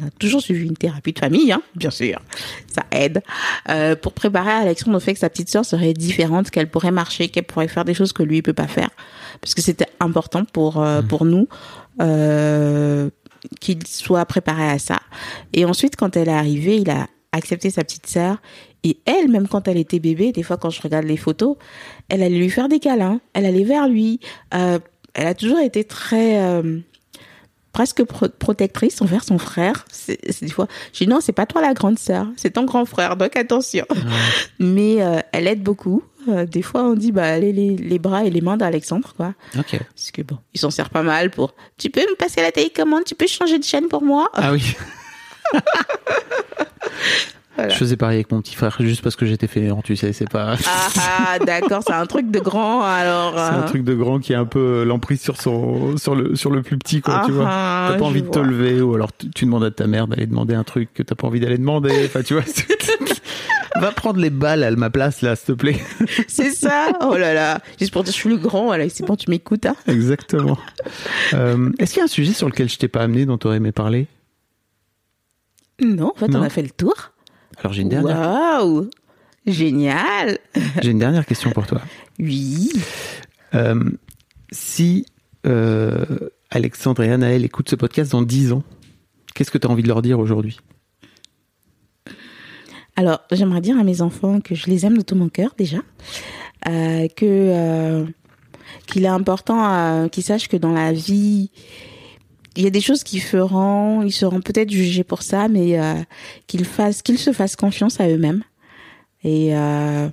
[0.00, 2.20] on a toujours suivi une thérapie de famille, hein, bien sûr.
[2.66, 3.22] Ça aide.
[3.68, 7.28] Euh, pour préparer Alexandre au fait que sa petite sœur serait différente, qu'elle pourrait marcher,
[7.28, 8.90] qu'elle pourrait faire des choses que lui ne peut pas faire.
[9.40, 11.48] Parce que c'était important pour, euh, pour nous
[12.00, 13.08] euh,
[13.60, 15.00] qu'il soit préparé à ça.
[15.52, 17.06] Et ensuite, quand elle est arrivée, il a
[17.36, 18.38] accepté sa petite sœur.
[18.84, 21.56] Et elle, même quand elle était bébé, des fois quand je regarde les photos,
[22.08, 24.20] elle allait lui faire des câlins, elle allait vers lui.
[24.54, 24.78] Euh,
[25.14, 26.38] elle a toujours été très...
[26.42, 26.78] euh,
[27.72, 29.84] presque pro- protectrice envers son frère.
[29.90, 32.84] C'est des fois, je dis non, c'est pas toi la grande sœur, c'est ton grand
[32.86, 33.84] frère, donc attention.
[34.58, 36.02] Mais euh, elle aide beaucoup.
[36.50, 39.34] Des fois, on dit bah allez les, les bras et les mains d'Alexandre quoi.
[39.56, 39.78] Ok.
[39.94, 41.54] Parce que bon, il s'en sert pas mal pour.
[41.78, 44.28] Tu peux me passer la télécommande, tu peux changer de chaîne pour moi?
[44.32, 44.74] Ah oui.
[47.56, 47.70] Voilà.
[47.72, 50.28] Je faisais pareil avec mon petit frère juste parce que j'étais fainéant, tu sais, c'est
[50.28, 50.56] pas.
[50.66, 53.32] Ah, ah, d'accord, c'est un truc de grand alors.
[53.34, 56.36] C'est un euh, truc de grand qui a un peu l'emprise sur son sur le
[56.36, 57.46] sur le plus petit quoi, tu Ah, vois.
[57.48, 58.46] ah, T'as pas envie de te vois.
[58.46, 61.14] lever ou alors tu, tu demandes à ta mère d'aller demander un truc que t'as
[61.14, 61.92] pas envie d'aller demander.
[62.04, 62.42] Enfin, tu vois.
[63.80, 65.76] Va prendre les balles à ma place là, s'il te plaît.
[66.28, 66.88] C'est ça.
[67.02, 67.60] Oh là là.
[67.78, 68.66] Juste pour dire, je suis le grand.
[68.66, 69.64] Voilà, c'est bon, tu m'écoutes.
[69.66, 69.76] Hein.
[69.86, 70.56] Exactement.
[71.34, 73.56] Euh, Est-ce qu'il y a un sujet sur lequel je t'ai pas amené dont t'aurais
[73.58, 74.06] aimé parler?
[75.80, 76.40] Non, en fait, Non.
[76.40, 76.94] on a fait le tour.
[77.58, 78.90] Alors j'ai une dernière Waouh,
[79.46, 80.38] génial.
[80.82, 81.80] j'ai une dernière question pour toi.
[82.18, 82.70] Oui.
[83.54, 83.82] Euh,
[84.52, 85.06] si
[85.46, 86.04] euh,
[86.50, 88.62] Alexandre et Anaël écoutent ce podcast dans 10 ans,
[89.34, 90.58] qu'est-ce que tu as envie de leur dire aujourd'hui?
[92.96, 95.78] Alors, j'aimerais dire à mes enfants que je les aime de tout mon cœur déjà,
[96.68, 98.04] euh, que euh,
[98.86, 99.62] qu'il est important
[100.04, 101.50] euh, qu'ils sachent que dans la vie,
[102.56, 105.94] il y a des choses qu'ils feront, ils seront peut-être jugés pour ça, mais euh,
[106.46, 108.42] qu'ils fassent, qu'ils se fassent confiance à eux-mêmes
[109.22, 110.08] et euh,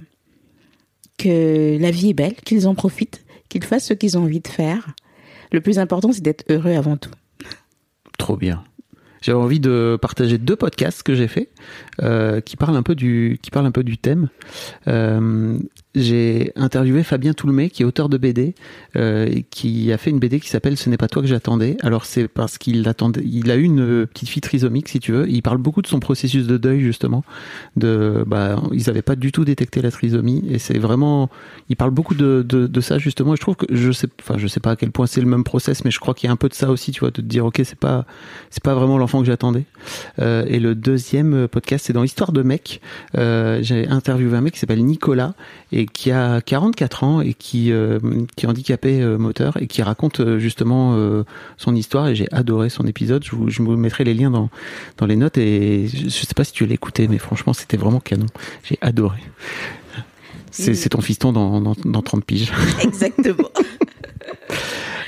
[1.17, 4.47] que la vie est belle, qu'ils en profitent, qu'ils fassent ce qu'ils ont envie de
[4.47, 4.93] faire.
[5.51, 7.11] Le plus important, c'est d'être heureux avant tout.
[8.17, 8.63] Trop bien.
[9.21, 11.49] J'avais envie de partager deux podcasts que j'ai fait
[12.01, 14.27] euh, qui parlent un peu du qui parlent un peu du thème.
[15.95, 18.55] J'ai interviewé Fabien Toulmé qui est auteur de BD
[18.95, 21.77] euh, qui a fait une BD qui s'appelle Ce n'est pas toi que j'attendais.
[21.81, 25.11] Alors c'est parce qu'il attendait il a eu une euh, petite fille trisomique si tu
[25.11, 27.23] veux, il parle beaucoup de son processus de deuil justement
[27.75, 31.29] de bah ils avaient pas du tout détecté la trisomie et c'est vraiment
[31.69, 34.37] il parle beaucoup de, de, de ça justement et je trouve que je sais enfin
[34.37, 36.29] je sais pas à quel point c'est le même process mais je crois qu'il y
[36.29, 38.05] a un peu de ça aussi tu vois de te dire OK c'est pas
[38.49, 39.63] c'est pas vraiment l'enfant que j'attendais.
[40.19, 42.81] Euh, et le deuxième podcast, c'est dans Histoire de mec.
[43.17, 45.33] Euh, J'ai interviewé un mec qui s'appelle Nicolas
[45.71, 47.99] et qui a 44 ans et qui, euh,
[48.35, 50.97] qui est handicapé euh, moteur et qui raconte euh, justement
[51.57, 52.07] son histoire.
[52.07, 53.23] Et j'ai adoré son épisode.
[53.23, 54.49] Je vous, je vous mettrai les liens dans,
[54.97, 55.37] dans les notes.
[55.37, 58.27] Et je, je sais pas si tu l'as écouté, mais franchement, c'était vraiment canon.
[58.63, 59.19] J'ai adoré.
[60.51, 62.51] C'est c'est ton fiston dans, dans, dans 30 piges.
[62.83, 63.49] Exactement.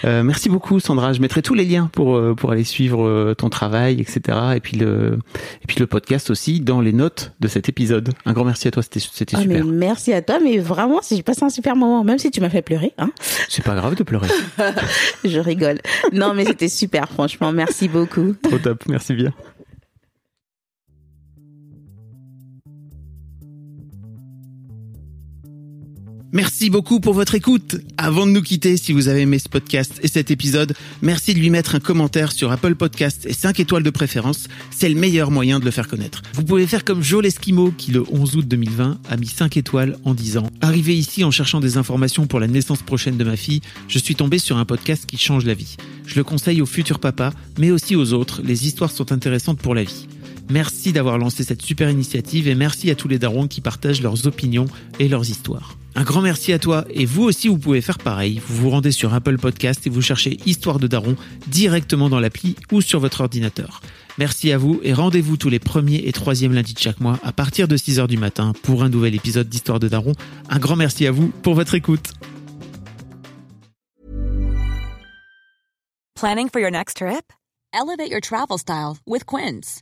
[0.05, 1.13] Euh, merci beaucoup Sandra.
[1.13, 4.37] Je mettrai tous les liens pour euh, pour aller suivre euh, ton travail, etc.
[4.55, 5.19] Et puis le
[5.63, 8.09] et puis le podcast aussi dans les notes de cet épisode.
[8.25, 8.83] Un grand merci à toi.
[8.83, 9.65] C'était c'était Ah, mais super.
[9.65, 12.61] merci à toi, mais vraiment, j'ai passé un super moment, même si tu m'as fait
[12.61, 12.93] pleurer.
[12.97, 13.09] Hein.
[13.49, 14.27] C'est pas grave de pleurer.
[15.23, 15.79] Je rigole.
[16.13, 17.51] Non, mais c'était super, franchement.
[17.51, 18.35] Merci beaucoup.
[18.43, 18.83] Trop top.
[18.87, 19.33] Merci bien.
[26.36, 27.77] Merci beaucoup pour votre écoute.
[27.97, 31.39] Avant de nous quitter, si vous avez aimé ce podcast et cet épisode, merci de
[31.39, 34.49] lui mettre un commentaire sur Apple Podcast et 5 étoiles de préférence.
[34.69, 36.23] C'est le meilleur moyen de le faire connaître.
[36.33, 39.97] Vous pouvez faire comme Joe Lesquimo qui, le 11 août 2020, a mis 5 étoiles
[40.03, 43.61] en disant Arrivé ici en cherchant des informations pour la naissance prochaine de ma fille,
[43.88, 45.77] je suis tombé sur un podcast qui change la vie.
[46.05, 48.41] Je le conseille aux futurs papas, mais aussi aux autres.
[48.43, 50.05] Les histoires sont intéressantes pour la vie.
[50.49, 54.27] Merci d'avoir lancé cette super initiative et merci à tous les darons qui partagent leurs
[54.27, 54.67] opinions
[54.99, 55.77] et leurs histoires.
[55.95, 58.41] Un grand merci à toi et vous aussi vous pouvez faire pareil.
[58.45, 61.15] Vous vous rendez sur Apple Podcast et vous cherchez Histoire de Daron
[61.47, 63.81] directement dans l'appli ou sur votre ordinateur.
[64.17, 67.31] Merci à vous et rendez-vous tous les premiers et troisièmes lundis de chaque mois à
[67.31, 70.13] partir de 6h du matin pour un nouvel épisode d'Histoire de Daron.
[70.49, 72.11] Un grand merci à vous pour votre écoute.
[76.15, 77.33] Planning for your next trip?
[77.73, 79.81] Elevate your travel style with Quince.